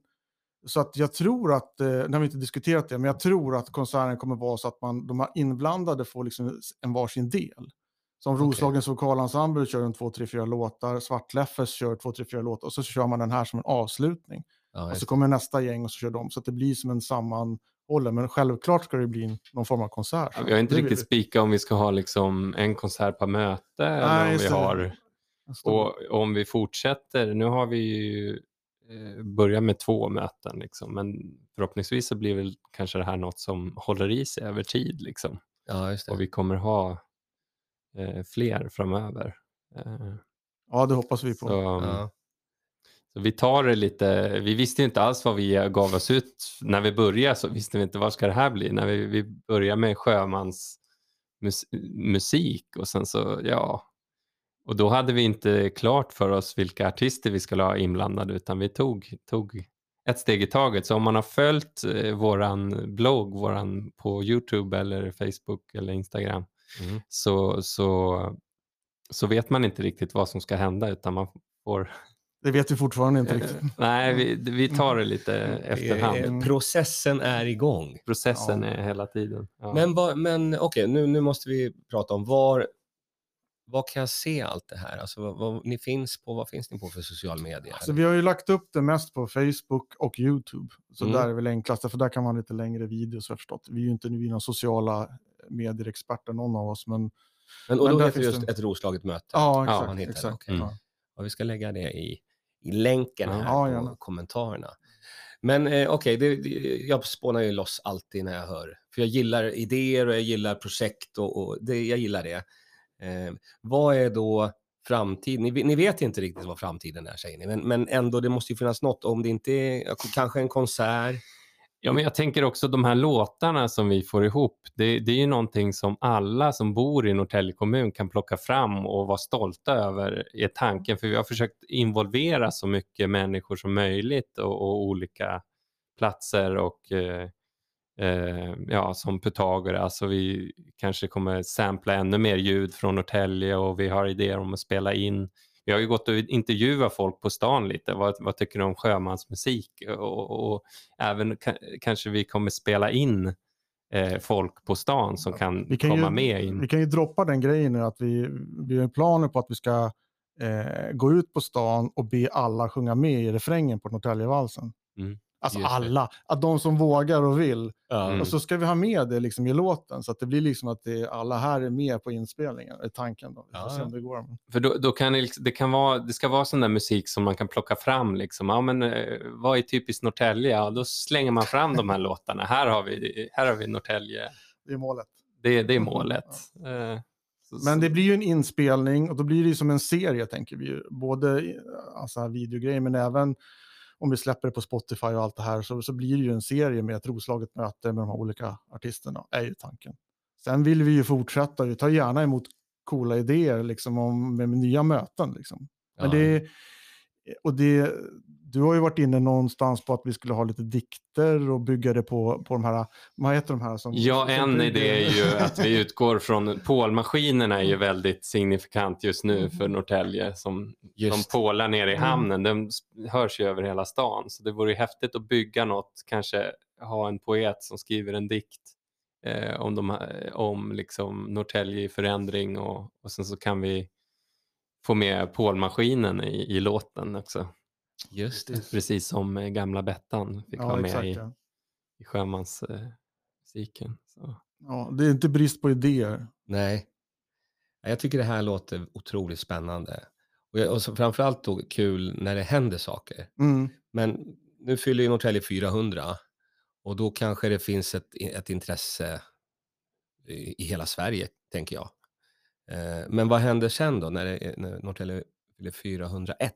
så 0.68 0.80
att 0.80 0.98
jag 0.98 1.14
tror 1.14 1.54
att, 1.54 1.80
eh, 1.80 1.88
nu 1.88 2.14
har 2.14 2.20
vi 2.20 2.26
inte 2.26 2.38
diskuterat 2.38 2.90
det, 2.90 2.98
men 2.98 3.08
jag 3.08 3.20
tror 3.20 3.56
att 3.56 3.70
konserten 3.70 4.18
kommer 4.18 4.36
vara 4.36 4.58
så 4.58 4.68
att 4.68 4.82
man, 4.82 5.08
de 5.08 5.20
här 5.20 5.30
inblandade 5.36 6.06
får 6.06 6.24
liksom 6.24 6.62
en 6.82 6.94
varsin 6.94 7.30
del. 7.30 7.72
Som. 8.24 8.38
Roslagens 8.38 8.88
vokalensemble 8.88 9.66
kör 9.66 9.82
en 9.82 9.94
två, 9.94 10.12
tre, 10.12 10.28
fyra 10.28 10.46
låtar, 10.46 11.00
Svartläffes 11.00 11.70
kör 11.70 11.96
två, 11.96 12.12
tre, 12.12 12.26
fyra 12.26 12.42
låtar 12.42 12.68
och 12.68 12.74
så 12.74 12.84
kör 12.84 13.08
man 13.08 13.20
den 13.20 13.32
här 13.32 13.46
som 13.46 13.60
en 13.60 13.66
avslutning. 13.66 14.44
Ja, 14.74 14.92
och 14.92 14.98
så 14.98 15.06
kommer 15.06 15.28
nästa 15.28 15.62
gäng 15.62 15.84
och 15.84 15.92
så 15.92 15.98
kör 15.98 16.10
de. 16.10 16.30
Så 16.30 16.40
att 16.40 16.46
det 16.46 16.52
blir 16.52 16.76
som 16.76 16.90
en 16.90 17.02
sammanhållen. 17.90 18.16
Men 18.16 18.30
självklart 18.30 18.84
ska 18.84 18.98
det 18.98 19.08
bli 19.08 19.40
någon 19.54 19.66
form 19.66 19.82
av 19.82 19.88
konsert. 19.88 20.48
Vi 20.48 20.52
har 20.52 20.60
inte 20.60 20.76
Det 20.76 20.82
riktigt 20.82 21.00
spikat 21.00 21.42
om 21.44 21.52
vi 21.52 21.60
ska 21.60 21.76
ha 21.76 21.92
liksom 21.92 22.54
en 22.58 22.76
konsert 22.76 23.20
per 23.20 23.28
möte 23.28 23.86
eller 23.86 24.32
om 24.32 24.38
vi 24.38 24.48
har 24.48 24.96
Och 25.64 25.96
om 26.22 26.34
vi 26.34 26.46
fortsätter, 26.46 27.34
nu 27.34 27.46
har 27.46 27.66
vi 27.68 27.78
ju 27.78 28.40
eh, 28.90 29.24
börjat 29.24 29.64
med 29.64 29.80
två 29.80 30.10
möten, 30.10 30.60
liksom, 30.60 30.94
men 30.94 31.14
förhoppningsvis 31.56 32.08
så 32.08 32.16
blir 32.16 32.36
väl 32.36 32.56
kanske 32.72 32.98
det 32.98 33.06
här 33.06 33.18
något 33.18 33.40
som 33.40 33.74
håller 33.76 34.10
i 34.12 34.26
sig 34.26 34.44
över 34.44 34.64
tid. 34.64 35.02
Liksom. 35.02 35.40
Ja, 35.68 35.92
just 35.92 36.06
det. 36.06 36.12
Och 36.12 36.22
vi 36.22 36.28
kommer 36.28 36.56
ha 36.56 36.92
eh, 37.98 38.24
fler 38.24 38.70
framöver. 38.70 39.36
Eh, 39.76 40.16
Ja, 40.72 40.86
det 40.86 40.94
hoppas 40.96 41.24
vi 41.24 41.30
på. 41.32 41.48
så, 41.48 41.54
Ja. 41.54 42.10
Så 43.14 43.20
vi 43.20 43.32
tar 43.32 43.64
det 43.64 43.76
lite, 43.76 44.40
vi 44.40 44.54
visste 44.56 44.84
inte 44.84 45.02
alls 45.02 45.26
vad 45.26 45.36
vi 45.36 45.70
gav 45.72 45.94
oss 45.94 46.12
ut. 46.12 46.58
När 46.62 46.82
vi 46.82 46.92
började 46.92 47.36
så 47.36 47.48
visste 47.48 47.78
vi 47.78 47.84
inte 47.84 47.98
vad 47.98 48.14
ska 48.14 48.28
det 48.28 48.34
här 48.34 48.50
bli. 48.50 48.72
När 48.72 48.86
vi, 48.86 49.06
vi 49.06 49.24
började 49.24 49.82
med 49.82 49.98
sjömans 49.98 50.80
mus, 51.42 51.66
musik 51.94 52.66
och 52.78 52.88
sen 52.88 53.06
så, 53.06 53.42
ja, 53.44 53.86
och 54.66 54.76
då 54.76 54.90
hade 54.90 55.14
vi 55.14 55.22
inte 55.22 55.70
klart 55.70 56.14
för 56.14 56.30
oss 56.30 56.58
vilka 56.58 56.88
artister 56.88 57.32
vi 57.32 57.40
skulle 57.40 57.64
ha 57.64 57.78
inblandade 57.78 58.34
utan 58.34 58.60
vi 58.60 58.70
tog, 58.70 59.14
tog 59.30 59.64
ett 60.10 60.20
steg 60.20 60.44
i 60.44 60.48
taget. 60.48 60.86
Så 60.86 60.96
om 60.96 61.04
man 61.04 61.16
har 61.16 61.22
följt 61.22 61.84
eh, 61.84 62.16
våran 62.16 62.96
blogg 62.96 63.34
våran 63.34 63.92
på 63.92 64.24
Youtube 64.24 64.78
eller 64.78 65.12
Facebook 65.12 65.76
eller 65.76 65.94
Instagram 65.94 66.46
Mm. 66.82 67.02
så, 67.08 67.62
så, 67.62 68.20
så 69.10 69.28
vet 69.28 69.50
man 69.50 69.66
inte 69.66 69.82
riktigt 69.82 70.14
vad 70.14 70.30
som 70.30 70.42
ska 70.42 70.56
hända 70.56 70.90
utan 70.90 71.14
man 71.14 71.28
får... 71.64 71.92
Det 72.42 72.52
vet 72.52 72.72
vi 72.72 72.76
fortfarande 72.76 73.20
inte 73.20 73.34
Eh, 73.36 73.40
riktigt. 73.42 73.78
nej, 73.78 74.14
vi, 74.14 74.52
vi 74.52 74.70
tar 74.70 74.96
det 74.96 75.06
lite 75.06 75.36
efterhand. 75.38 76.18
Eh, 76.18 76.40
Processen 76.48 77.22
är 77.22 77.46
igång. 77.46 77.98
Processen 78.06 78.64
Ja. 78.64 78.70
är 78.70 78.84
hela 78.84 79.06
tiden. 79.08 79.48
Ja. 79.60 79.74
Men, 79.74 80.22
men 80.22 80.60
okej, 80.60 80.88
nu, 80.88 81.08
nu 81.08 81.22
måste 81.22 81.50
vi 81.50 81.74
prata 81.90 82.14
om 82.14 82.26
var, 82.26 82.68
var 83.66 83.84
kan 83.94 84.00
jag 84.00 84.10
se 84.10 84.42
allt 84.42 84.68
det 84.70 84.78
här? 84.78 84.98
Alltså, 84.98 85.22
vad, 85.22 85.38
vad, 85.38 85.66
ni 85.66 85.78
finns 85.78 86.24
på, 86.24 86.34
vad 86.34 86.50
finns 86.50 86.72
ni 86.72 86.80
på 86.80 86.88
för 86.88 87.02
social 87.02 87.42
media? 87.42 87.76
Så 87.82 87.94
vi 87.94 88.04
har 88.04 88.14
ju 88.14 88.22
lagt 88.22 88.50
upp 88.50 88.70
det 88.74 88.82
mest 88.82 89.14
på 89.14 89.28
Facebook 89.28 89.96
och 90.00 90.20
YouTube. 90.20 90.68
Så 90.94 91.04
Mm. 91.06 91.18
där 91.18 91.30
är 91.30 91.34
väl 91.34 91.48
enklast, 91.48 91.92
för 91.92 91.98
där 91.98 92.10
kan 92.10 92.24
man 92.24 92.36
ha 92.36 92.40
lite 92.42 92.54
längre 92.54 92.86
videos 92.88 93.30
har 93.30 93.36
förstått. 93.36 93.68
Vi 93.70 93.82
är 93.82 93.86
ju 93.86 93.92
inte 93.92 94.10
nu 94.10 94.28
några 94.28 94.40
sociala 94.40 95.10
medier-experter 95.50 96.34
någon 96.34 96.56
av 96.56 96.70
oss, 96.70 96.88
men 96.88 97.12
men, 97.70 97.80
och 97.80 97.86
men 97.86 97.98
då 97.98 98.06
heter 98.06 98.20
det 98.20 98.26
just 98.26 98.42
det- 98.46 98.52
ett 98.52 98.60
Roslaget 98.60 99.04
möte. 99.04 99.26
ja, 99.34 99.66
Ja, 99.66 99.82
exakt. 99.82 99.98
det, 99.98 100.04
exakt. 100.04 100.44
Ja. 100.48 100.74
Ja, 101.18 101.24
vi 101.24 101.30
ska 101.30 101.44
lägga 101.44 101.72
det 101.72 101.92
i, 101.92 102.18
i 102.62 102.72
länken 102.72 103.30
här 103.30 103.44
Ja, 103.44 103.88
på 103.90 103.96
kommentarerna. 103.96 104.70
Men 105.42 105.68
eh, 105.68 105.90
okej, 105.90 106.18
det, 106.18 106.34
jag 106.88 107.06
spånar 107.06 107.42
ju 107.42 107.52
loss 107.52 107.82
alltid 107.84 108.26
när 108.26 108.36
jag 108.36 108.48
hör. 108.48 108.78
För 108.96 109.02
jag 109.02 109.08
gillar 109.08 109.56
idéer 109.56 110.08
och 110.08 110.14
jag 110.14 110.22
gillar 110.22 110.56
projekt 110.56 111.18
och, 111.18 111.38
och 111.38 111.58
det, 111.62 111.86
jag 111.86 112.00
gillar 112.00 112.24
det. 112.24 112.44
Eh, 113.02 113.34
vad 113.62 113.96
är 113.96 114.10
då 114.10 114.52
framtiden? 114.88 115.44
Ni, 115.44 115.52
ni 115.64 115.76
vet 115.76 116.02
inte 116.02 116.22
riktigt 116.22 116.46
vad 116.46 116.60
framtiden 116.60 117.08
är 117.08 117.16
säger 117.16 117.38
ni, 117.38 117.48
men, 117.48 117.68
men 117.68 117.88
ändå 117.88 118.20
det 118.20 118.30
måste 118.30 118.54
ju 118.54 118.58
finnas 118.58 118.82
något. 118.82 119.06
Om 119.06 119.24
det 119.24 119.30
inte 119.30 119.52
är 119.52 119.96
kanske 120.14 120.40
en 120.40 120.50
konsert. 120.50 121.16
Ja, 121.82 121.94
men 121.94 122.04
jag 122.04 122.16
tänker 122.16 122.44
också 122.44 122.68
de 122.68 122.86
här 122.86 122.96
låtarna 122.96 123.68
som 123.70 123.90
vi 123.90 124.02
får 124.02 124.26
ihop. 124.26 124.60
Det, 124.76 125.00
det 125.00 125.12
är 125.12 125.16
ju 125.16 125.28
någonting 125.28 125.74
som 125.74 125.98
alla 126.02 126.52
som 126.52 126.74
bor 126.74 127.08
i 127.08 127.14
Norrtälje 127.14 127.54
kommun 127.54 127.92
kan 127.92 128.10
plocka 128.10 128.38
fram 128.38 128.86
och 128.86 129.08
vara 129.08 129.18
stolta 129.18 129.74
över 129.74 130.28
är 130.34 130.48
tanken. 130.48 130.98
För 130.98 131.08
vi 131.08 131.16
har 131.16 131.24
försökt 131.24 131.64
involvera 131.68 132.52
så 132.52 132.68
mycket 132.68 133.10
människor 133.10 133.56
som 133.56 133.74
möjligt 133.74 134.38
och, 134.38 134.62
och 134.62 134.82
olika 134.84 135.42
platser 135.98 136.56
och 136.58 136.92
eh, 136.92 137.30
eh, 138.00 138.56
ja, 138.68 138.94
som 138.94 139.22
Pythagoras. 139.22 139.98
Så 139.98 140.08
vi 140.08 140.52
kanske 140.78 141.08
kommer 141.08 141.44
sampla 141.44 141.94
ännu 141.94 142.18
mer 142.18 142.36
ljud 142.36 142.74
från 142.74 142.96
Norrtälje 142.96 143.56
och 143.56 143.80
vi 143.80 143.90
har 143.90 144.08
idéer 144.08 144.40
om 144.40 144.54
att 144.54 144.60
spela 144.60 144.94
in 144.94 145.30
vi 145.70 145.74
har 145.74 145.80
ju 145.80 145.88
gått 145.88 146.08
och 146.08 146.16
intervjuat 146.16 146.96
folk 146.96 147.22
på 147.22 147.30
stan 147.30 147.68
lite. 147.68 147.94
Vad, 147.94 148.16
vad 148.20 148.38
tycker 148.38 148.60
du 148.60 148.66
om 148.66 148.76
sjömansmusik? 148.76 149.72
Och, 149.98 150.54
och, 150.54 150.64
även 150.98 151.38
ka- 151.38 151.58
kanske 151.82 152.10
vi 152.10 152.24
kommer 152.26 152.50
spela 152.50 152.92
in 152.92 153.34
eh, 153.94 154.20
folk 154.20 154.66
på 154.66 154.76
stan 154.76 155.18
som 155.18 155.34
kan 155.34 155.78
kan, 155.78 155.90
komma 155.90 156.08
ju, 156.08 156.10
med 156.10 156.44
in. 156.44 156.62
vi 156.62 156.68
kan 156.68 156.80
ju 156.80 156.86
droppa 156.86 157.26
den 157.26 157.42
grejen 157.42 157.74
nu 157.74 157.82
att 157.82 157.96
vi, 158.00 158.28
vi 158.68 158.80
har 158.80 158.88
planer 158.88 159.28
på 159.28 159.40
att 159.40 159.46
vi 159.50 159.56
ska 159.56 159.92
eh, 160.42 160.92
gå 160.94 161.14
ut 161.14 161.34
på 161.34 161.42
stan 161.42 161.92
och 161.96 162.06
be 162.06 162.28
alla 162.32 162.70
sjunga 162.70 162.96
med 162.96 163.24
i 163.24 163.32
refrängen 163.32 163.80
på 163.80 163.90
Norrtäljevalsen. 163.90 164.74
Mm, 164.98 165.20
Alltså 165.42 165.60
just 165.60 165.72
alla, 165.72 166.10
att 166.26 166.42
de 166.42 166.60
som 166.60 166.78
vågar 166.78 167.22
och 167.24 167.42
vill. 167.42 167.72
Mm. 167.94 168.22
Och 168.22 168.28
så 168.28 168.40
ska 168.40 168.58
vi 168.58 168.66
ha 168.66 168.76
med 168.76 169.10
det 169.10 169.20
liksom 169.20 169.48
i 169.48 169.54
låten 169.54 170.04
så 170.04 170.12
att 170.12 170.20
det 170.20 170.26
blir 170.26 170.42
liksom 170.42 170.70
att 170.70 170.84
det, 170.84 171.08
alla 171.10 171.38
här 171.38 171.62
är 171.62 171.70
med 171.70 172.04
på 172.04 172.12
inspelningen, 172.12 172.76
är 172.82 172.90
tanken. 172.90 173.34
Då. 173.34 173.46
Vi 173.52 173.58
får 173.60 173.68
Ja, 173.68 173.70
se 173.70 173.80
ja. 173.80 173.86
om 173.86 173.92
det 173.92 174.02
går. 174.02 174.26
För 174.52 174.60
då, 174.60 174.74
då 174.78 174.92
kan 174.92 175.14
det, 175.14 175.22
liksom- 175.22 175.44
det, 175.44 175.52
kan 175.52 175.72
vara, 175.72 176.00
det 176.00 176.14
ska 176.14 176.28
vara 176.28 176.46
sån 176.46 176.60
där 176.60 176.68
musik 176.68 177.10
som 177.10 177.24
man 177.24 177.36
kan 177.36 177.48
plocka 177.48 177.76
fram. 177.76 178.16
Liksom. 178.16 178.50
Ja, 178.50 178.62
men, 178.62 178.84
eh, 178.84 179.18
vad 179.32 179.58
är 179.58 179.62
typiskt 179.62 180.04
Norrtälje? 180.04 180.52
Ja, 180.52 180.70
då 180.70 180.86
slänger 180.86 181.32
man 181.32 181.44
fram 181.44 181.76
de 181.76 181.90
här 181.90 181.98
låtarna. 181.98 182.44
Här 182.44 182.68
har 182.68 182.84
vi, 182.84 183.30
här 183.34 183.48
har 183.48 183.56
vi 183.56 183.68
Norrtälje. 183.68 184.22
Det 184.68 184.74
är 184.74 184.78
målet. 184.78 185.08
Det, 185.44 185.64
det 185.64 185.76
är 185.76 185.80
målet. 185.80 186.26
Eh, 186.66 187.02
så- 187.50 187.66
Men 187.66 187.80
det 187.80 187.90
blir 187.90 188.04
ju 188.04 188.14
en 188.14 188.22
inspelning 188.22 189.10
och 189.10 189.16
då 189.16 189.24
blir 189.24 189.44
det 189.44 189.56
som 189.56 189.70
en 189.70 189.80
serie 189.80 190.26
tänker 190.26 190.56
vi 190.58 190.66
ju. 190.66 190.84
Både 190.90 191.44
alltså, 191.96 192.28
videogrejer 192.28 192.80
men 192.80 192.96
även 192.96 193.36
om 194.00 194.10
vi 194.10 194.18
släpper 194.18 194.48
det 194.48 194.52
på 194.52 194.62
Spotify 194.62 195.08
och 195.08 195.24
allt 195.24 195.36
det 195.36 195.44
här 195.44 195.62
så, 195.62 195.82
så 195.82 195.94
blir 195.94 196.18
det 196.18 196.24
ju 196.24 196.34
en 196.34 196.42
serie 196.42 196.82
med 196.82 196.96
ett 196.96 197.08
Roslaget 197.08 197.56
möte 197.56 197.94
med 197.94 198.04
de 198.04 198.08
här 198.08 198.16
olika 198.16 198.58
artisterna, 198.72 199.26
är 199.32 199.42
ju 199.42 199.54
tanken. 199.54 199.96
Sen 200.44 200.64
vill 200.64 200.84
vi 200.84 200.92
ju 200.92 201.04
fortsätta, 201.04 201.66
vi 201.66 201.76
tar 201.76 201.90
gärna 201.90 202.24
emot 202.24 202.44
coola 202.84 203.18
idéer 203.18 203.64
liksom 203.64 203.98
om, 203.98 204.36
med, 204.36 204.50
nya 204.50 204.84
möten. 204.84 205.34
Liksom. 205.34 205.68
Men 205.98 206.06
Ja. 206.06 206.18
det, 206.18 206.48
och 207.44 207.54
det, 207.54 207.92
du 208.52 208.62
har 208.62 208.74
ju 208.74 208.80
varit 208.80 209.00
inne 209.00 209.20
någonstans 209.20 209.86
på 209.86 209.94
att 209.94 210.02
vi 210.06 210.14
skulle 210.14 210.34
ha 210.34 210.44
lite 210.44 210.62
dikter 210.62 211.50
och 211.50 211.62
bygga 211.62 211.94
det 211.94 212.04
på, 212.04 212.44
på 212.44 212.54
de 212.54 212.64
här, 212.64 212.86
vad 213.16 213.36
heter 213.36 213.54
de 213.54 213.62
här? 213.62 213.78
Som, 213.78 213.94
Ja, 213.96 214.22
som 214.22 214.30
en 214.52 214.58
bygger- 214.58 214.66
idé 214.70 215.06
är 215.06 215.10
ju 215.10 215.38
att 215.46 215.60
vi 215.66 215.80
utgår 215.82 216.20
från 216.20 216.60
pålmaskinerna 216.66 217.60
är 217.60 217.64
ju 217.64 217.76
väldigt 217.76 218.26
signifikant 218.26 219.04
just 219.04 219.24
nu 219.24 219.50
för 219.50 219.68
Norrtälje 219.68 220.36
som 220.36 220.74
de 220.82 221.06
Just. 221.06 221.32
pålar 221.32 221.68
nere 221.68 221.92
i 221.92 221.96
Mm. 221.96 222.10
hamnen. 222.10 222.44
De 222.44 222.68
s- 222.68 222.80
hörs 223.12 223.40
ju 223.40 223.46
över 223.46 223.64
hela 223.64 223.86
stan 223.86 224.24
så 224.30 224.44
det 224.44 224.52
vore 224.52 224.72
ju 224.72 224.78
häftigt 224.78 225.16
att 225.16 225.28
bygga 225.28 225.66
något, 225.66 225.92
kanske 226.06 226.46
ha 226.82 227.08
en 227.08 227.20
poet 227.20 227.64
som 227.64 227.78
skriver 227.78 228.14
en 228.14 228.28
dikt 228.28 228.62
eh, 229.26 229.62
om, 229.62 229.76
de, 229.76 229.90
här- 229.90 230.32
om 230.34 230.72
liksom 230.72 231.24
Norrtälje 231.30 231.84
i 231.84 231.90
förändring 231.90 232.58
och, 232.60 232.90
och 233.04 233.12
sen 233.12 233.26
så 233.26 233.38
kan 233.38 233.62
vi 233.62 233.90
få 234.86 234.94
med 234.94 235.34
pålmaskinen 235.34 236.24
i, 236.24 236.56
i 236.56 236.60
låten 236.60 237.16
också. 237.16 237.48
Just 238.10 238.48
det. 238.48 238.72
Precis 238.72 239.08
som 239.08 239.38
eh, 239.38 239.48
gamla 239.48 239.84
Bettan 239.84 240.44
fick 240.50 240.60
vara 240.60 240.70
Ja, 240.70 240.76
med 240.82 240.86
exakt. 240.86 241.06
i, 241.06 241.12
Ja. 241.14 241.34
i 242.00 242.04
sjömansmusiken. 242.04 243.98
Eh. 244.24 244.36
Ja, 244.60 244.90
det 244.98 245.06
är 245.06 245.12
inte 245.12 245.30
brist 245.30 245.62
på 245.62 245.72
idéer. 245.72 246.28
Nej. 246.46 246.88
Ja, 247.82 247.90
Jag 247.90 248.00
tycker 248.00 248.18
det 248.18 248.24
här 248.24 248.42
låter 248.42 248.88
otroligt 248.94 249.40
spännande. 249.40 250.06
Och, 250.54 250.60
jag, 250.60 250.74
och 250.74 250.82
så 250.82 250.96
framförallt 250.96 251.44
då 251.44 251.62
kul 251.70 252.16
när 252.24 252.36
det 252.36 252.44
händer 252.44 252.78
saker. 252.78 253.28
Mm. 253.40 253.70
Men 253.94 254.36
nu 254.60 254.78
fyller 254.78 255.04
ju 255.04 255.10
Norrtälje 255.10 255.42
400 255.42 256.04
och 256.84 256.96
då 256.96 257.12
kanske 257.12 257.50
det 257.50 257.60
finns 257.60 257.96
ett, 257.96 258.08
ett 258.22 258.50
intresse 258.50 259.22
i, 260.28 260.64
i 260.64 260.66
hela 260.66 260.86
Sverige, 260.86 261.28
tänker 261.52 261.76
jag. 261.76 261.90
Eh, 262.72 263.06
men 263.10 263.28
vad 263.28 263.40
händer 263.40 263.70
sen 263.70 264.00
då 264.00 264.10
när, 264.10 264.26
det, 264.26 264.38
är- 264.46 264.54
när 264.58 264.80
Norrtälje 264.84 265.24
fyller 265.58 265.72
401? 265.72 266.54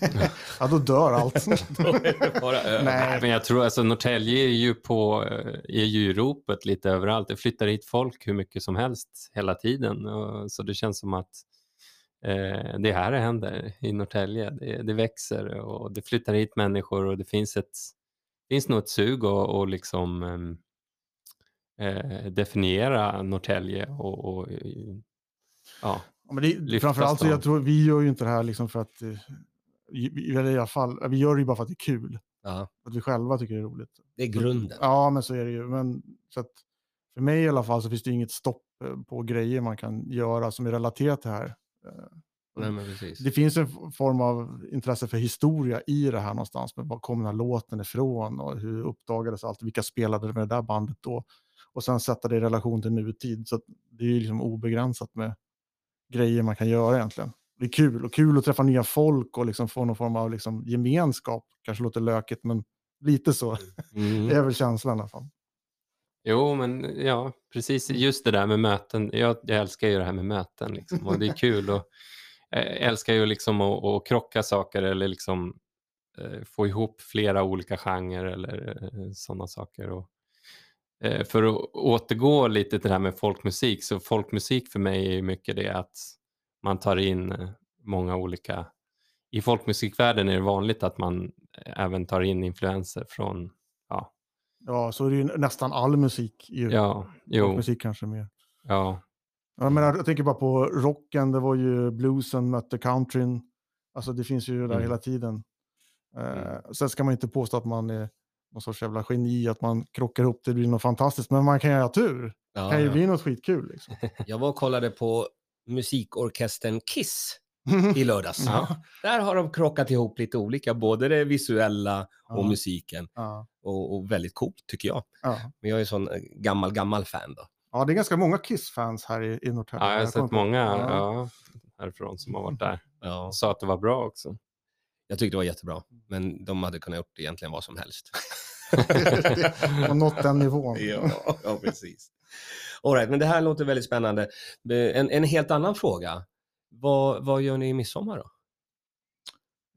ja, 0.60 0.66
då 0.66 0.78
dör 0.78 1.12
allt. 1.12 1.46
Då 1.78 1.88
är 1.94 2.32
det 2.32 2.40
bara 2.40 2.60
över. 2.62 2.84
Nej. 2.84 3.10
Nej, 3.10 3.20
men 3.20 3.30
jag 3.30 3.44
tror 3.44 3.64
alltså 3.64 3.82
Norrtälje 3.82 4.44
är 4.44 4.48
ju 4.48 4.74
på 4.74 5.24
eh, 5.24 5.54
är 5.80 5.84
ju 5.84 6.10
i 6.10 6.12
ropet 6.12 6.64
lite 6.64 6.90
överallt. 6.90 7.28
Det 7.28 7.36
flyttar 7.36 7.66
hit 7.66 7.84
folk 7.84 8.28
hur 8.28 8.34
mycket 8.34 8.62
som 8.62 8.76
helst 8.76 9.30
hela 9.32 9.54
tiden. 9.54 10.06
Och, 10.06 10.52
så 10.52 10.62
det 10.62 10.74
känns 10.74 10.98
som 10.98 11.14
att 11.14 11.30
eh, 12.24 12.78
det 12.78 12.92
här 12.92 13.12
händer 13.12 13.72
i 13.80 13.92
Norrtälje. 13.92 14.50
Det, 14.50 14.82
det 14.82 14.92
växer 14.94 15.46
och 15.54 15.92
det 15.92 16.02
flyttar 16.08 16.34
hit 16.34 16.56
människor 16.56 17.04
och 17.06 17.18
det 17.18 17.24
finns 17.24 17.56
ett 17.56 17.76
finns 18.48 18.68
nog 18.68 18.78
ett 18.78 18.88
sug 18.88 19.24
att 19.24 19.48
och 19.48 19.68
liksom 19.68 20.22
ehm, 20.22 20.58
eh, 21.80 22.30
definiera 22.30 23.22
Norrtälje 23.22 23.86
och, 23.98 24.24
och 24.24 24.48
ja, 25.82 26.00
Ja, 26.30 26.34
men 26.34 26.66
det, 26.66 26.80
framförallt 26.80 27.20
så 27.20 27.26
jag 27.26 27.42
tror 27.42 27.60
vi 27.60 27.84
gör 27.84 28.00
ju 28.00 28.08
inte 28.08 28.24
det 28.24 28.30
här 28.30 28.42
liksom 28.42 28.68
för 28.68 28.80
att, 28.80 29.02
eh, 29.02 29.18
i, 29.92 30.30
eller 30.30 30.50
i 30.50 30.56
alla 30.56 30.66
fall, 30.66 31.08
vi 31.10 31.16
gör 31.16 31.34
det 31.34 31.40
ju 31.40 31.46
bara 31.46 31.56
för 31.56 31.62
att 31.62 31.68
det 31.68 31.72
är 31.72 31.84
kul. 31.84 32.18
Ja, 32.42 32.68
Att 32.84 32.94
vi 32.94 33.00
själva 33.00 33.38
tycker 33.38 33.54
det 33.54 33.60
är 33.60 33.64
roligt. 33.64 34.00
det 34.16 34.22
är 34.22 34.26
grunden. 34.26 34.78
Ja, 34.80 35.10
men 35.10 35.22
så 35.22 35.34
är 35.34 35.44
det 35.44 35.50
ju. 35.50 35.68
Men, 35.68 36.02
så 36.28 36.40
att, 36.40 36.50
för 37.14 37.20
mig 37.20 37.42
i 37.42 37.48
alla 37.48 37.62
fall 37.62 37.82
så 37.82 37.88
finns 37.88 38.02
det 38.02 38.10
inget 38.10 38.30
stopp 38.30 38.62
eh, 38.84 38.96
på 39.08 39.22
grejer 39.22 39.60
man 39.60 39.76
kan 39.76 40.10
göra 40.10 40.50
som 40.50 40.66
är 40.66 40.70
relaterat 40.70 41.22
till 41.22 41.30
det 41.30 41.36
här. 41.36 41.54
Eh, 41.86 42.04
Nej. 42.56 43.14
Det 43.24 43.30
finns 43.30 43.56
en 43.56 43.92
form 43.92 44.20
av 44.20 44.64
intresse 44.72 45.08
för 45.08 45.16
historia 45.16 45.80
i 45.86 46.10
det 46.10 46.20
här 46.20 46.34
någonstans. 46.34 46.76
Men 46.76 46.88
var 46.88 46.98
kom 46.98 47.18
den 47.18 47.26
här 47.26 47.32
låten 47.32 47.80
ifrån 47.80 48.40
och 48.40 48.60
hur 48.60 48.86
uppdagades 48.86 49.44
allt? 49.44 49.62
Vilka 49.62 49.82
spelade 49.82 50.26
med 50.26 50.48
det 50.48 50.54
där 50.54 50.62
bandet 50.62 50.96
då? 51.00 51.24
Och 51.72 51.84
sen 51.84 52.00
sätta 52.00 52.28
det 52.28 52.36
i 52.36 52.40
relation 52.40 52.82
till 52.82 52.92
nutid. 52.92 53.48
Så 53.48 53.56
att 53.56 53.62
det 53.90 54.04
är 54.04 54.08
ju 54.08 54.18
liksom 54.18 54.42
obegränsat 54.42 55.14
med 55.14 55.34
grejer 56.12 56.42
man 56.42 56.56
kan 56.56 56.68
göra 56.68 56.96
egentligen. 56.96 57.32
Det 57.58 57.64
är 57.64 57.72
kul 57.72 58.04
och 58.04 58.14
kul 58.14 58.38
att 58.38 58.44
träffa 58.44 58.62
nya 58.62 58.82
folk 58.82 59.38
och 59.38 59.46
liksom 59.46 59.68
få 59.68 59.84
någon 59.84 59.96
form 59.96 60.16
av 60.16 60.30
liksom 60.30 60.64
gemenskap. 60.66 61.44
Kanske 61.62 61.84
låter 61.84 62.00
lökigt 62.00 62.44
men 62.44 62.64
lite 63.00 63.32
så 63.34 63.56
Mm. 63.94 64.28
är 64.36 64.42
väl 64.42 64.54
känslan 64.54 64.96
i 64.96 65.00
alla 65.00 65.08
fall. 65.08 65.28
Jo, 66.24 66.54
men 66.54 66.96
ja, 67.06 67.32
precis 67.52 67.90
just 67.90 68.24
det 68.24 68.30
där 68.30 68.46
med 68.46 68.60
möten. 68.60 69.10
Jag, 69.12 69.36
jag 69.42 69.58
älskar 69.58 69.88
ju 69.88 69.98
det 69.98 70.04
här 70.04 70.12
med 70.12 70.24
möten 70.24 70.74
liksom, 70.74 71.06
och 71.06 71.18
det 71.18 71.26
är 71.26 71.36
kul. 71.36 71.70
Och, 71.70 71.88
jag 72.50 72.66
älskar 72.66 73.14
ju 73.14 73.26
liksom 73.26 73.60
att, 73.60 73.84
att 73.84 74.06
krocka 74.06 74.42
saker 74.42 74.82
eller 74.82 75.08
liksom 75.08 75.58
eh, 76.18 76.42
få 76.44 76.66
ihop 76.66 77.00
flera 77.00 77.42
olika 77.42 77.76
genrer 77.76 78.24
eller 78.24 78.78
eh, 78.82 79.10
sådana 79.12 79.46
saker. 79.46 79.90
Och, 79.90 79.98
eh, 80.00 80.19
för 81.24 81.42
att 81.42 81.70
återgå 81.74 82.48
lite 82.48 82.70
till 82.70 82.80
det 82.88 82.88
här 82.94 82.98
med 82.98 83.18
folkmusik, 83.18 83.84
så 83.84 84.00
folkmusik 84.00 84.68
för 84.68 84.78
mig 84.78 85.18
är 85.18 85.22
mycket 85.22 85.56
det 85.56 85.68
att 85.68 85.92
man 86.62 86.78
tar 86.78 86.96
in 86.96 87.32
eh, 87.32 87.48
många 87.84 88.16
olika... 88.16 88.66
I 89.32 89.40
folkmusikvärlden 89.42 90.28
är 90.28 90.32
det 90.34 90.40
vanligt 90.40 90.82
att 90.82 90.98
man 90.98 91.24
eh, 91.66 91.80
även 91.80 92.06
tar 92.06 92.20
in 92.20 92.44
influenser 92.44 93.04
från, 93.08 93.50
ja, 93.88 94.12
Ja, 94.66 94.92
så 94.92 95.06
är 95.06 95.10
det 95.10 95.16
ju 95.16 95.24
nästan 95.24 95.72
all 95.72 95.96
musik. 95.96 96.46
Ju. 96.50 96.70
ja, 96.70 97.06
jo, 97.26 97.56
Musik 97.56 97.80
kanske 97.82 98.06
mer. 98.06 98.28
ja. 98.62 99.02
Jag, 99.56 99.72
menar, 99.72 99.96
jag 99.96 100.04
tänker 100.06 100.22
bara 100.22 100.34
på 100.34 100.64
rocken, 100.64 101.32
det 101.32 101.40
var 101.40 101.54
ju 101.54 101.90
bluesen 101.90 102.50
mötte 102.50 102.78
countryn. 102.78 103.42
Alltså 103.94 104.12
det 104.12 104.24
finns 104.24 104.48
ju 104.48 104.58
där 104.58 104.64
Mm. 104.74 104.82
hela 104.82 104.98
tiden. 104.98 105.42
Eh, 106.16 106.22
Mm. 106.48 106.74
Sen 106.74 106.88
ska 106.88 107.04
man 107.04 107.12
inte 107.12 107.28
påstå 107.28 107.56
att 107.56 107.64
man 107.64 107.90
är 107.90 108.08
någon 108.52 108.62
sorts 108.62 108.82
jävla 108.82 109.04
geni, 109.10 109.48
att 109.48 109.60
man 109.60 109.86
krockar 109.92 110.22
ihop 110.22 110.40
det 110.44 110.54
blir 110.54 110.68
något 110.68 110.82
fantastiskt. 110.82 111.30
Men 111.30 111.44
man 111.44 111.60
kan 111.60 111.70
ju 111.70 111.76
ha 111.76 111.88
tur. 111.88 112.22
Det 112.54 112.60
Ja, 112.60 112.70
kan 112.70 112.80
ju 112.80 112.86
ja. 112.86 112.92
bli 112.92 113.06
något 113.06 113.22
skitkul. 113.22 113.68
Liksom. 113.72 113.94
Jag 114.26 114.38
var 114.38 114.48
och 114.48 114.56
kollade 114.56 114.90
på 114.90 115.28
musikorkestern 115.66 116.80
Kiss 116.94 117.36
i 117.96 118.04
lördags. 118.04 118.44
Ja. 118.46 118.68
Där 119.02 119.20
har 119.20 119.34
de 119.34 119.52
krockat 119.52 119.90
ihop 119.90 120.18
lite 120.18 120.38
olika, 120.38 120.74
både 120.74 121.08
det 121.08 121.24
visuella 121.24 122.06
och 122.28 122.44
musiken. 122.46 123.08
Och, 123.62 123.94
och 123.96 124.10
väldigt 124.12 124.34
coolt 124.34 124.54
tycker 124.66 124.88
jag. 124.88 125.02
Ja. 125.22 125.36
Men 125.62 125.70
jag 125.70 125.80
är 125.80 125.84
sån 125.84 126.08
eh, 126.08 126.14
gammal, 126.36 126.72
gammal 126.72 127.04
fan 127.04 127.34
då. 127.34 127.42
ja, 127.72 127.84
det 127.84 127.92
är 127.92 127.94
ganska 127.94 128.16
många 128.16 128.38
Kiss-fans 128.38 129.04
här 129.04 129.22
i, 129.22 129.38
i 129.42 129.52
Norrtälje. 129.52 129.86
Ja, 129.86 129.92
jag 129.92 130.00
har 130.00 130.06
sett 130.06 130.30
många 130.30 130.64
härifrån 131.78 132.18
som 132.18 132.34
har 132.34 132.42
varit 132.42 132.58
där 132.58 132.80
Ja. 133.00 133.30
sa 133.32 133.50
att 133.50 133.60
det 133.60 133.66
var 133.66 133.78
bra 133.78 134.04
också. 134.06 134.36
Jag 135.10 135.18
tyckte 135.18 135.32
det 135.34 135.36
var 135.36 135.44
jättebra, 135.44 135.82
men 136.08 136.44
de 136.44 136.62
hade 136.62 136.78
kunnat 136.78 136.96
gjort 136.96 137.18
egentligen 137.18 137.52
vad 137.52 137.64
som 137.64 137.76
helst. 137.76 138.10
Och 139.88 139.96
nått 139.96 140.22
den 140.22 140.38
nivån. 140.38 140.76
ja, 140.80 141.10
ja, 141.44 141.58
precis. 141.62 142.10
All 142.82 142.94
right, 142.94 143.10
men 143.10 143.18
det 143.18 143.26
här 143.26 143.40
låter 143.40 143.64
väldigt 143.64 143.84
spännande. 143.84 144.22
Eh, 144.70 145.00
En, 145.00 145.10
en 145.10 145.24
helt 145.24 145.50
annan 145.50 145.74
fråga. 145.74 146.24
Vad, 146.70 147.24
vad 147.24 147.42
gör 147.42 147.56
ni 147.58 147.68
i 147.68 147.74
midsommar 147.74 148.16
då? 148.16 148.30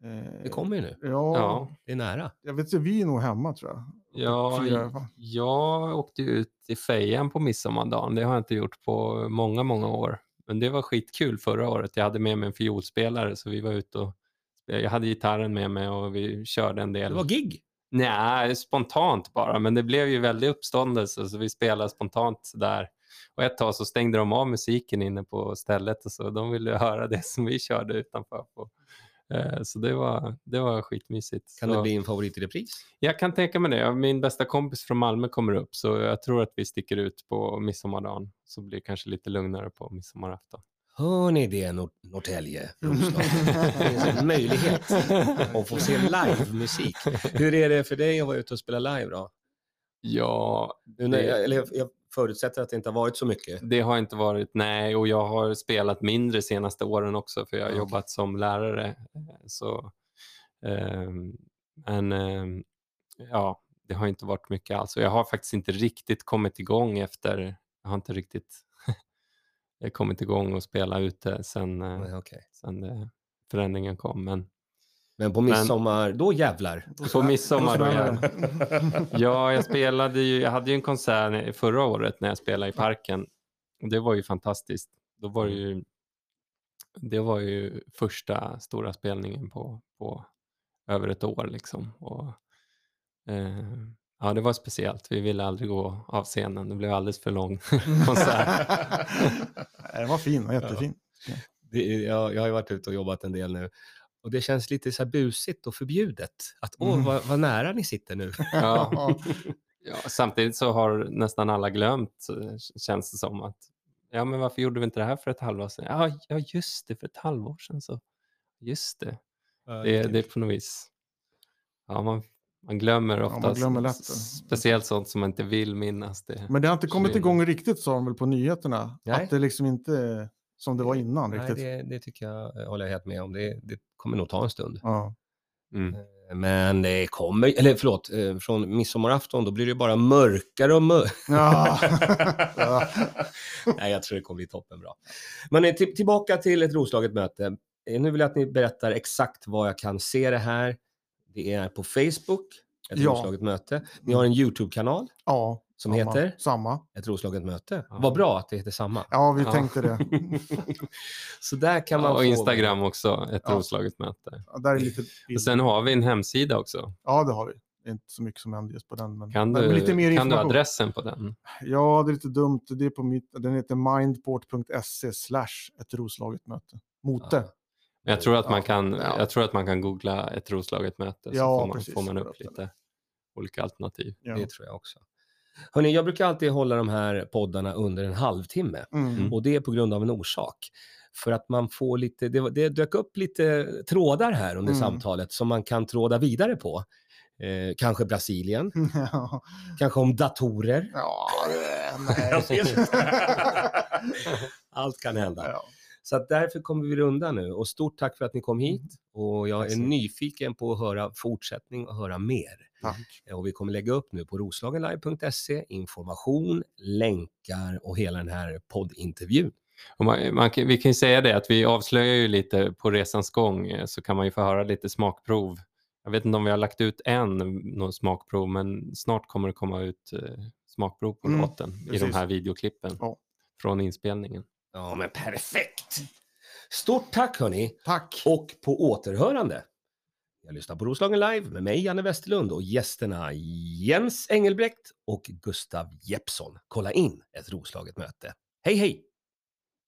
Eh, 0.10 0.43
Det 0.43 0.50
kommer 0.50 0.76
ju 0.76 0.82
nu. 0.82 0.98
Ja, 1.02 1.10
Ja, 1.38 1.67
Det 1.86 1.91
är 1.91 1.96
nära. 1.96 2.32
jag 2.41 2.54
vet 2.54 2.65
inte, 2.65 2.78
vi 2.78 3.02
är 3.02 3.06
nog 3.06 3.22
hemma 3.22 3.54
tror 3.54 3.72
jag. 3.72 3.84
ja 4.24 4.60
Fyra, 4.63 5.08
jag 5.15 6.00
åkte 6.00 6.22
ut 6.22 6.52
i 6.67 6.76
fejan 6.76 7.30
på 7.30 7.39
midsommardagen. 7.39 8.15
Det 8.15 8.24
har 8.24 8.34
jag 8.34 8.39
inte 8.39 8.56
gjort 8.56 8.82
på 8.84 9.26
många, 9.30 9.63
många 9.63 9.88
år. 9.88 10.19
Men 10.48 10.60
det 10.60 10.69
var 10.69 10.82
skitkul 10.82 11.38
förra 11.38 11.69
året. 11.69 11.91
Jag 11.98 12.04
hade 12.04 12.19
med 12.19 12.38
mig 12.38 12.48
en 12.48 12.54
fiolspelare 12.54 13.36
så 13.36 13.50
vi 13.50 13.62
var 13.62 13.72
ute 13.72 13.98
och 14.00 14.12
jag 14.65 14.89
hade 14.89 15.08
gitarren 15.08 15.54
med 15.54 15.71
mig 15.71 15.88
och 15.89 16.15
vi 16.15 16.45
körde 16.45 16.82
en 16.82 16.93
del. 16.93 17.12
Det 17.12 17.17
var 17.17 17.23
gig. 17.23 17.62
Nej, 17.91 18.56
spontant 18.56 19.34
bara, 19.34 19.60
men 19.60 19.73
det 19.73 19.84
blev 19.84 20.08
ju 20.08 20.19
väldigt 20.19 20.49
uppståndelse 20.49 21.30
så 21.30 21.38
vi 21.38 21.49
spelade 21.49 21.89
spontant 21.89 22.52
där. 22.56 22.88
Och 23.38 23.43
ett 23.43 23.58
tag 23.58 23.76
så 23.76 23.86
stängde 23.86 24.17
de 24.17 24.34
av 24.34 24.47
musiken 24.47 25.02
inne 25.02 25.23
på 25.23 25.56
stället 25.56 26.06
och 26.06 26.12
så 26.12 26.30
de 26.30 26.52
ville 26.52 26.78
höra 26.78 27.08
det 27.08 27.26
som 27.26 27.45
vi 27.45 27.60
körde 27.60 27.93
utanför. 27.93 28.43
På. 28.56 28.69
Eh, 29.34 29.60
Så 29.63 29.80
det 29.80 29.93
var, 29.93 30.36
det 30.43 30.60
var 30.60 30.82
skitmysigt. 30.82 31.60
Kan 31.60 31.69
så 31.69 31.76
det 31.76 31.82
bli 31.82 31.95
en 31.95 32.04
favorit 32.04 32.38
i 32.38 32.41
repris? 32.41 32.86
Jag 32.99 33.19
kan 33.19 33.34
tänka 33.34 33.60
mig 33.60 33.71
det. 33.71 33.93
Min 33.95 34.21
bästa 34.21 34.45
kompis 34.45 34.84
från 34.86 34.97
Malmö 34.97 35.28
kommer 35.28 35.54
upp 35.56 35.76
så 35.76 35.88
jag 35.99 36.21
tror 36.21 36.41
att 36.41 36.54
vi 36.56 36.65
sticker 36.65 36.97
ut 36.97 37.26
på 37.30 37.60
midsommardagen. 37.60 38.32
Så 38.45 38.62
blir 38.62 38.78
det 38.80 38.82
kanske 38.86 39.10
lite 39.10 39.30
lugnare 39.30 39.69
på 39.69 39.89
midsommarafton. 39.89 40.62
Hör 40.95 41.32
ni 41.32 41.47
det, 41.47 41.71
Nor- 41.71 41.89
Norrtälje? 42.04 42.69
Möjlighet 44.23 44.91
att 45.55 45.67
få 45.69 45.77
se 45.77 45.97
livemusik. 45.97 46.97
Hur 47.33 47.53
är 47.53 47.69
det 47.69 47.83
för 47.83 47.95
dig 47.95 48.21
att 48.21 48.27
vara 48.27 48.38
ute 48.38 48.53
och 48.53 48.59
spela 48.59 48.79
live 48.79 49.12
då? 49.12 49.29
Ja, 50.01 50.73
Det- 50.86 51.03
jag, 51.23 51.43
eller 51.43 51.67
jag- 51.71 51.89
förutsätter 52.15 52.62
att 52.62 52.69
det 52.69 52.75
inte 52.75 52.89
har 52.89 52.93
varit 52.95 53.17
så 53.17 53.25
mycket. 53.25 53.59
Det 53.69 53.81
har 53.81 53.97
inte 53.97 54.15
varit, 54.15 54.49
nej, 54.53 54.95
och 54.95 55.07
jag 55.07 55.25
har 55.27 55.53
spelat 55.53 56.01
mindre 56.01 56.41
senaste 56.41 56.86
åren 56.86 57.15
också 57.15 57.45
för 57.45 57.57
jag 57.57 57.63
har 57.63 57.69
okej. 57.71 57.77
jobbat 57.79 58.09
som 58.09 58.36
lärare. 58.38 58.88
eh, 58.88 59.36
Så, 59.45 59.91
ehm, 60.65 61.38
men 61.88 62.12
ehm, 62.12 62.63
ja, 63.17 63.62
det 63.88 63.93
har 63.93 64.07
inte 64.07 64.25
varit 64.25 64.49
mycket 64.49 64.77
alls. 64.77 64.95
Och 64.97 65.01
jag 65.03 65.09
har 65.09 65.23
faktiskt 65.23 65.53
inte 65.53 65.71
riktigt 65.71 66.23
kommit 66.25 66.59
igång 66.59 66.99
efter, 66.99 67.55
jag 67.83 67.89
har 67.89 67.95
inte 67.95 68.13
riktigt 68.13 68.55
kommit 69.93 70.21
igång 70.21 70.53
och 70.53 70.63
spela 70.63 70.99
ute 70.99 71.43
sen, 71.43 71.81
eh, 71.81 71.99
Nej, 71.99 72.15
okej. 72.15 72.41
sen 72.51 72.81
det, 72.81 73.09
förändringen 73.51 73.97
kom. 73.97 74.23
Men 74.23 74.47
Men 75.17 75.34
på 75.34 75.41
midsommar, 75.41 76.12
då 76.12 76.34
jävlar. 76.34 76.88
på 77.13 77.23
midsommar 77.23 77.77
då, 77.77 77.86
Då 77.86 77.91
ja. 77.91 78.12
det. 78.12 79.08
Ja, 79.19 79.53
jag 79.53 79.65
spelade 79.65 80.21
ju, 80.21 80.41
jag 80.41 80.51
hade 80.51 80.71
ju 80.71 80.75
en 80.75 80.82
konsert 80.82 81.56
förra 81.56 81.84
året 81.84 82.21
när 82.21 82.27
jag 82.27 82.38
spelade 82.38 82.69
i 82.69 82.73
parken. 82.73 83.25
Det 83.89 83.99
var 83.99 84.13
ju 84.13 84.23
fantastiskt. 84.23 84.89
Då 85.17 85.27
var 85.27 85.45
det 85.45 85.53
ju 85.53 85.84
det 86.95 87.19
var 87.19 87.39
ju 87.39 87.82
första 87.93 88.60
stora 88.60 88.93
spelningen 88.93 89.49
på, 89.49 89.82
på 89.97 90.25
över 90.88 91.08
ett 91.08 91.23
år 91.23 91.47
liksom. 91.51 91.91
Och, 91.99 92.27
eh, 93.34 93.63
ja, 94.19 94.34
det 94.34 94.41
var 94.41 94.53
speciellt. 94.53 95.08
Vi 95.12 95.21
ville 95.21 95.43
aldrig 95.43 95.69
gå 95.69 96.06
av 96.08 96.23
scenen. 96.23 96.69
Det 96.69 96.75
blev 96.75 96.93
alldeles 96.93 97.21
för 97.21 97.32
lång 97.32 97.58
konsert. 98.06 98.67
Den 99.93 100.08
var 100.08 100.17
fin, 100.17 100.47
och 100.47 100.53
jättefin. 100.53 100.93
Det, 101.73 101.93
är- 101.95 102.07
jag, 102.07 102.33
jag 102.36 102.41
har 102.41 102.47
ju 102.47 102.53
varit 102.53 102.71
ute 102.71 102.89
och 102.89 102.93
jobbat 102.93 103.23
en 103.23 103.31
del 103.31 103.53
nu. 103.53 103.69
Och 104.23 104.31
det 104.31 104.41
känns 104.41 104.69
lite 104.69 104.91
så 104.91 105.03
här 105.03 105.09
busigt 105.12 105.67
och 105.67 105.75
förbjudet. 105.75 106.31
Att 106.59 106.75
åh, 106.79 106.93
Mm. 106.93 107.05
vad, 107.05 107.25
vad 107.25 107.39
nära 107.39 107.71
ni 107.73 107.83
sitter 107.83 108.15
nu. 108.15 108.31
Ja. 108.53 109.17
Ja, 109.86 109.95
samtidigt 110.07 110.55
så 110.55 110.71
har 110.71 111.07
nästan 111.09 111.49
alla 111.49 111.69
glömt, 111.69 112.27
eh, 112.29 112.57
känns 112.77 113.12
det 113.12 113.17
som. 113.17 113.41
att 113.43 113.57
Ja, 114.12 114.25
men 114.25 114.39
varför 114.39 114.62
gjorde 114.62 114.79
vi 114.79 114.83
inte 114.83 114.99
det 114.99 115.05
här 115.05 115.15
för 115.15 115.31
ett 115.31 115.39
halvår 115.39 115.67
sedan? 115.67 115.86
Ja, 115.89 116.17
ja 116.27 116.39
just 116.47 116.88
det, 116.88 116.95
för 116.95 117.07
ett 117.07 117.17
halvår 117.17 117.57
sedan 117.57 117.81
så. 117.81 117.99
Just 118.59 118.99
det. 118.99 119.17
Det, 119.65 120.03
det 120.03 120.19
är 120.19 120.23
på 120.23 120.39
något 120.39 120.49
vis. 120.51 120.88
Ja, 121.88 122.01
man, 122.01 122.23
man 122.63 122.77
glömmer 122.79 123.17
man 123.21 123.25
ofta. 123.25 123.53
glömmer 123.53 123.81
lätt 123.81 123.97
det. 123.97 124.13
Speciellt 124.13 124.86
sånt 124.86 125.09
som 125.09 125.21
man 125.21 125.29
inte 125.29 125.43
vill 125.43 125.75
minnas. 125.75 126.23
Det. 126.25 126.47
Men 126.49 126.62
det 126.62 126.67
har 126.67 126.73
inte 126.73 126.88
kommit 126.88 127.15
igång 127.15 127.45
riktigt 127.45 127.79
sa 127.79 127.93
de 127.93 128.05
väl 128.05 128.13
på 128.13 128.25
nyheterna. 128.25 128.99
Nej. 129.03 129.23
Att 129.23 129.29
det 129.29 129.39
liksom 129.39 129.65
inte 129.65 130.29
som 130.63 130.78
det 130.78 130.84
var 130.84 130.95
innan 130.95 131.30
Nej, 131.30 131.39
riktigt. 131.39 131.58
det, 131.58 131.84
det 131.84 131.99
tycker 131.99 132.26
jag 132.26 132.62
eh, 132.62 132.69
håller 132.69 132.86
jag 132.86 132.91
helt 132.91 133.06
med 133.06 133.21
om. 133.23 133.34
Det, 133.34 133.60
det 133.63 133.78
kommer 133.97 134.17
nog 134.17 134.30
ta 134.30 134.43
en 134.43 134.49
stund. 134.49 134.80
Ja. 134.84 135.15
Mm. 135.76 135.95
Men 136.34 136.82
det 136.82 137.08
kommer, 137.08 137.60
eller 137.60 137.76
förlåt, 137.76 138.10
eh, 138.13 138.38
från 138.38 138.76
midsommarafton 138.78 139.45
då 139.45 139.52
blir 139.52 139.65
det 139.65 139.76
bara 139.76 139.95
mörkare 139.95 140.73
och 140.73 140.82
mörkare. 140.84 141.12
Ja. 141.28 141.80
Ja. 142.58 142.88
Nej, 143.78 143.91
jag 143.91 144.04
tror 144.04 144.15
det 144.15 144.21
kommer 144.21 144.36
bli 144.36 144.47
toppenbra. 144.47 144.89
Men 145.52 145.65
eh, 145.65 145.73
till, 145.76 145.95
tillbaka 145.95 146.38
till 146.38 146.63
ett 146.63 146.73
Roslaget 146.73 147.13
möte. 147.13 147.45
Eh, 147.89 148.02
Nu 148.02 148.12
vill 148.12 148.21
jag 148.21 148.30
att 148.30 148.36
ni 148.36 148.45
berättar 148.45 148.91
exakt 148.91 149.47
var 149.47 149.67
jag 149.67 149.78
kan 149.78 149.99
se 149.99 150.30
det 150.30 150.38
här. 150.38 150.78
Det 151.34 151.54
är 151.54 151.69
på 151.69 151.84
Facebook, 151.84 152.45
ett 152.91 152.99
Ja. 152.99 153.12
Roslaget 153.12 153.41
möte. 153.41 153.82
Ni 154.02 154.13
har 154.13 154.26
en 154.26 154.34
YouTube-kanal 154.34 155.08
ja. 155.26 155.62
Som 155.84 155.91
samma. 155.93 156.12
heter 156.12 156.36
Samma. 156.38 156.80
ett 156.98 157.08
Roslaget 157.08 157.43
möte. 157.46 157.86
Ja. 157.89 157.98
Vad 158.02 158.13
bra 158.13 158.39
att 158.39 158.50
det 158.50 158.58
heter 158.58 158.72
samma. 158.72 159.06
Ja, 159.10 159.32
vi 159.32 159.43
Ja. 159.43 159.52
tänkte 159.52 159.82
det. 159.82 159.98
Så 161.39 161.56
där 161.56 161.88
kan 161.88 162.02
man 162.02 162.12
och 162.12 162.17
få... 162.17 162.24
Instagram 162.24 162.84
också, 162.84 163.28
ett 163.32 163.41
Ja. 163.46 163.52
roslaget 163.54 164.00
möte. 164.00 164.43
Ja, 164.54 164.58
där 164.58 164.76
är 164.76 164.80
lite. 164.80 165.02
Och 165.36 165.41
sen 165.41 165.60
har 165.60 165.82
vi 165.82 165.93
en 165.93 166.04
hemsida 166.04 166.58
också. 166.58 166.93
Ja, 167.04 167.24
det 167.24 167.34
har 167.34 167.46
vi. 167.48 167.54
Det 167.84 167.89
är 167.89 167.91
inte 167.91 168.12
så 168.12 168.24
mycket 168.24 168.41
som 168.41 168.54
händer 168.54 168.74
just 168.74 168.88
på 168.89 168.96
den. 168.96 169.17
Men, 169.17 169.32
Kan 169.32 169.52
men 169.52 169.62
du, 169.62 169.74
lite 169.74 169.93
mer 169.93 170.17
kan 170.17 170.30
du 170.30 170.36
adressen 170.36 170.91
på 170.91 171.02
den? 171.02 171.36
Ja, 171.62 172.04
det 172.06 172.12
är 172.12 172.13
lite 172.13 172.28
dumt. 172.28 172.60
Det 172.69 172.86
är 172.86 172.89
på 172.89 173.04
mitt, 173.04 173.30
den 173.32 173.56
heter 173.56 173.76
mindport.se 174.00 175.13
slash 175.13 175.48
ett 175.82 175.93
roslaget 175.93 176.46
möte. 176.48 176.80
Mote. 177.04 177.36
Ja. 177.36 177.43
Men 178.04 178.12
Jag 178.13 178.22
tror 178.22 178.36
att 178.36 178.50
man 178.50 178.56
Ja, 178.60 178.62
kan, 178.65 178.93
ja. 178.93 179.15
jag 179.17 179.30
tror 179.30 179.43
att 179.43 179.54
man 179.54 179.65
kan 179.65 179.82
googla 179.82 180.28
ett 180.30 180.52
roslaget 180.52 180.98
möte 180.98 181.30
så 181.30 181.36
Ja, 181.36 181.60
får, 181.60 181.67
man, 181.67 181.82
får 181.93 182.02
man 182.13 182.17
upp 182.17 182.39
lite 182.39 182.69
olika 183.36 183.63
alternativ. 183.63 184.15
Ja. 184.22 184.36
Det 184.36 184.50
tror 184.50 184.65
jag 184.67 184.76
också. 184.76 185.00
Hörrni, 185.72 185.94
jag 185.94 186.06
brukar 186.06 186.26
alltid 186.26 186.52
hålla 186.52 186.76
de 186.76 186.89
här 186.89 187.26
poddarna 187.32 187.74
under 187.74 188.04
en 188.04 188.13
halvtimme. 188.13 188.86
Mm. 188.94 189.34
Och 189.34 189.44
det 189.44 189.56
är 189.56 189.60
på 189.60 189.72
grund 189.72 189.94
av 189.94 190.04
en 190.04 190.10
orsak. 190.12 190.58
För 191.24 191.32
att 191.32 191.50
man 191.50 191.70
får 191.70 191.98
lite, 191.98 192.30
det, 192.30 192.50
det 192.50 192.70
dök 192.70 192.96
upp 192.96 193.18
lite 193.18 193.68
trådar 193.89 194.32
här 194.32 194.56
under 194.56 194.72
Mm. 194.74 194.82
samtalet 194.84 195.32
som 195.32 195.48
man 195.48 195.63
kan 195.63 195.86
tråda 195.86 196.18
vidare 196.18 196.56
på. 196.56 196.84
Eh, 197.44 197.74
kanske 197.78 198.06
Brasilien, 198.06 198.72
Ja, 199.12 199.42
kanske 199.80 200.00
om 200.00 200.16
datorer. 200.16 200.89
ja 200.94 201.28
nej. 202.08 202.44
Allt 204.72 205.00
kan 205.00 205.18
hända. 205.18 205.46
Ja. 205.52 205.63
Så 206.06 206.16
att 206.16 206.30
därför 206.30 206.60
kommer 206.62 206.86
vi 206.86 206.96
runda 206.96 207.32
nu. 207.32 207.52
Och 207.52 207.68
stort 207.68 207.98
tack 207.98 208.18
för 208.18 208.26
att 208.26 208.34
ni 208.34 208.42
kom 208.42 208.60
hit. 208.60 208.82
Och 209.13 209.50
jag 209.50 209.72
är 209.72 209.76
nyfiken 209.76 210.56
på 210.56 210.72
att 210.74 210.80
höra 210.80 211.12
fortsättning 211.16 211.88
och 211.88 211.96
höra 211.96 212.18
mer. 212.20 212.68
Tack. 212.82 213.24
Och 213.34 213.48
vi 213.48 213.52
kommer 213.52 213.74
lägga 213.74 213.94
upp 213.94 214.08
nu 214.12 214.26
på 214.26 214.38
roslagenlive.se 214.38 215.66
information, 215.70 216.63
länkar 216.78 217.80
och 217.84 217.98
hela 217.98 218.18
den 218.18 218.28
här 218.30 218.62
poddintervjun. 218.68 219.52
Man, 220.00 220.36
man, 220.36 220.50
vi 220.56 220.78
kan 220.78 220.89
ju 220.89 220.94
säga 220.94 221.22
det 221.22 221.36
att 221.36 221.46
vi 221.50 221.66
avslöjar 221.66 222.16
ju 222.16 222.28
lite 222.28 222.72
på 222.78 222.92
resans 222.92 223.30
gång 223.30 223.68
eh, 223.68 223.86
så 223.86 224.02
kan 224.02 224.16
man 224.16 224.26
ju 224.26 224.32
få 224.32 224.42
höra 224.42 224.63
lite 224.63 224.89
smakprov. 224.89 225.58
Jag 226.04 226.12
vet 226.12 226.26
inte 226.26 226.36
om 226.38 226.44
vi 226.44 226.52
har 226.52 226.58
lagt 226.58 226.82
ut 226.82 227.02
än 227.06 227.38
någon 227.63 227.94
smakprov 227.94 228.50
men 228.50 228.96
snart 228.96 229.28
kommer 229.28 229.48
det 229.48 229.54
komma 229.54 229.82
ut 229.82 230.13
eh, 230.13 230.20
smakprov 230.68 231.13
på 231.13 231.28
Mm, 231.28 231.42
låten 231.42 231.70
i 231.70 231.84
de 231.86 231.89
precis. 232.00 232.16
här 232.16 232.26
videoklippen 232.26 232.98
Ja. 233.00 233.18
från 233.62 233.82
inspelningen. 233.82 234.44
Ja, 234.73 234.95
men 234.95 235.09
perfekt! 235.09 236.01
Stort 236.69 237.12
tack 237.12 237.39
hörni 237.39 237.77
Tack. 237.86 238.23
och 238.25 238.55
på 238.62 238.91
återhörande. 238.91 239.65
Jag 240.45 240.55
lyssnar 240.55 240.75
på 240.75 240.86
Roslagen 240.86 241.19
Live 241.19 241.49
med 241.49 241.63
mig, 241.63 241.83
Janne 241.83 242.01
Westerlund 242.01 242.51
och 242.51 242.62
gästerna 242.62 243.33
Jens 243.33 244.29
Engelbrekt 244.29 244.91
och 245.07 245.23
Gustav 245.23 245.88
Jeppsson. 246.01 246.57
Kolla 246.67 246.91
in 246.91 247.21
ett 247.38 247.49
Roslaget 247.49 247.97
möte. 247.97 248.33
Hej 248.63 248.75
hej! 248.75 249.12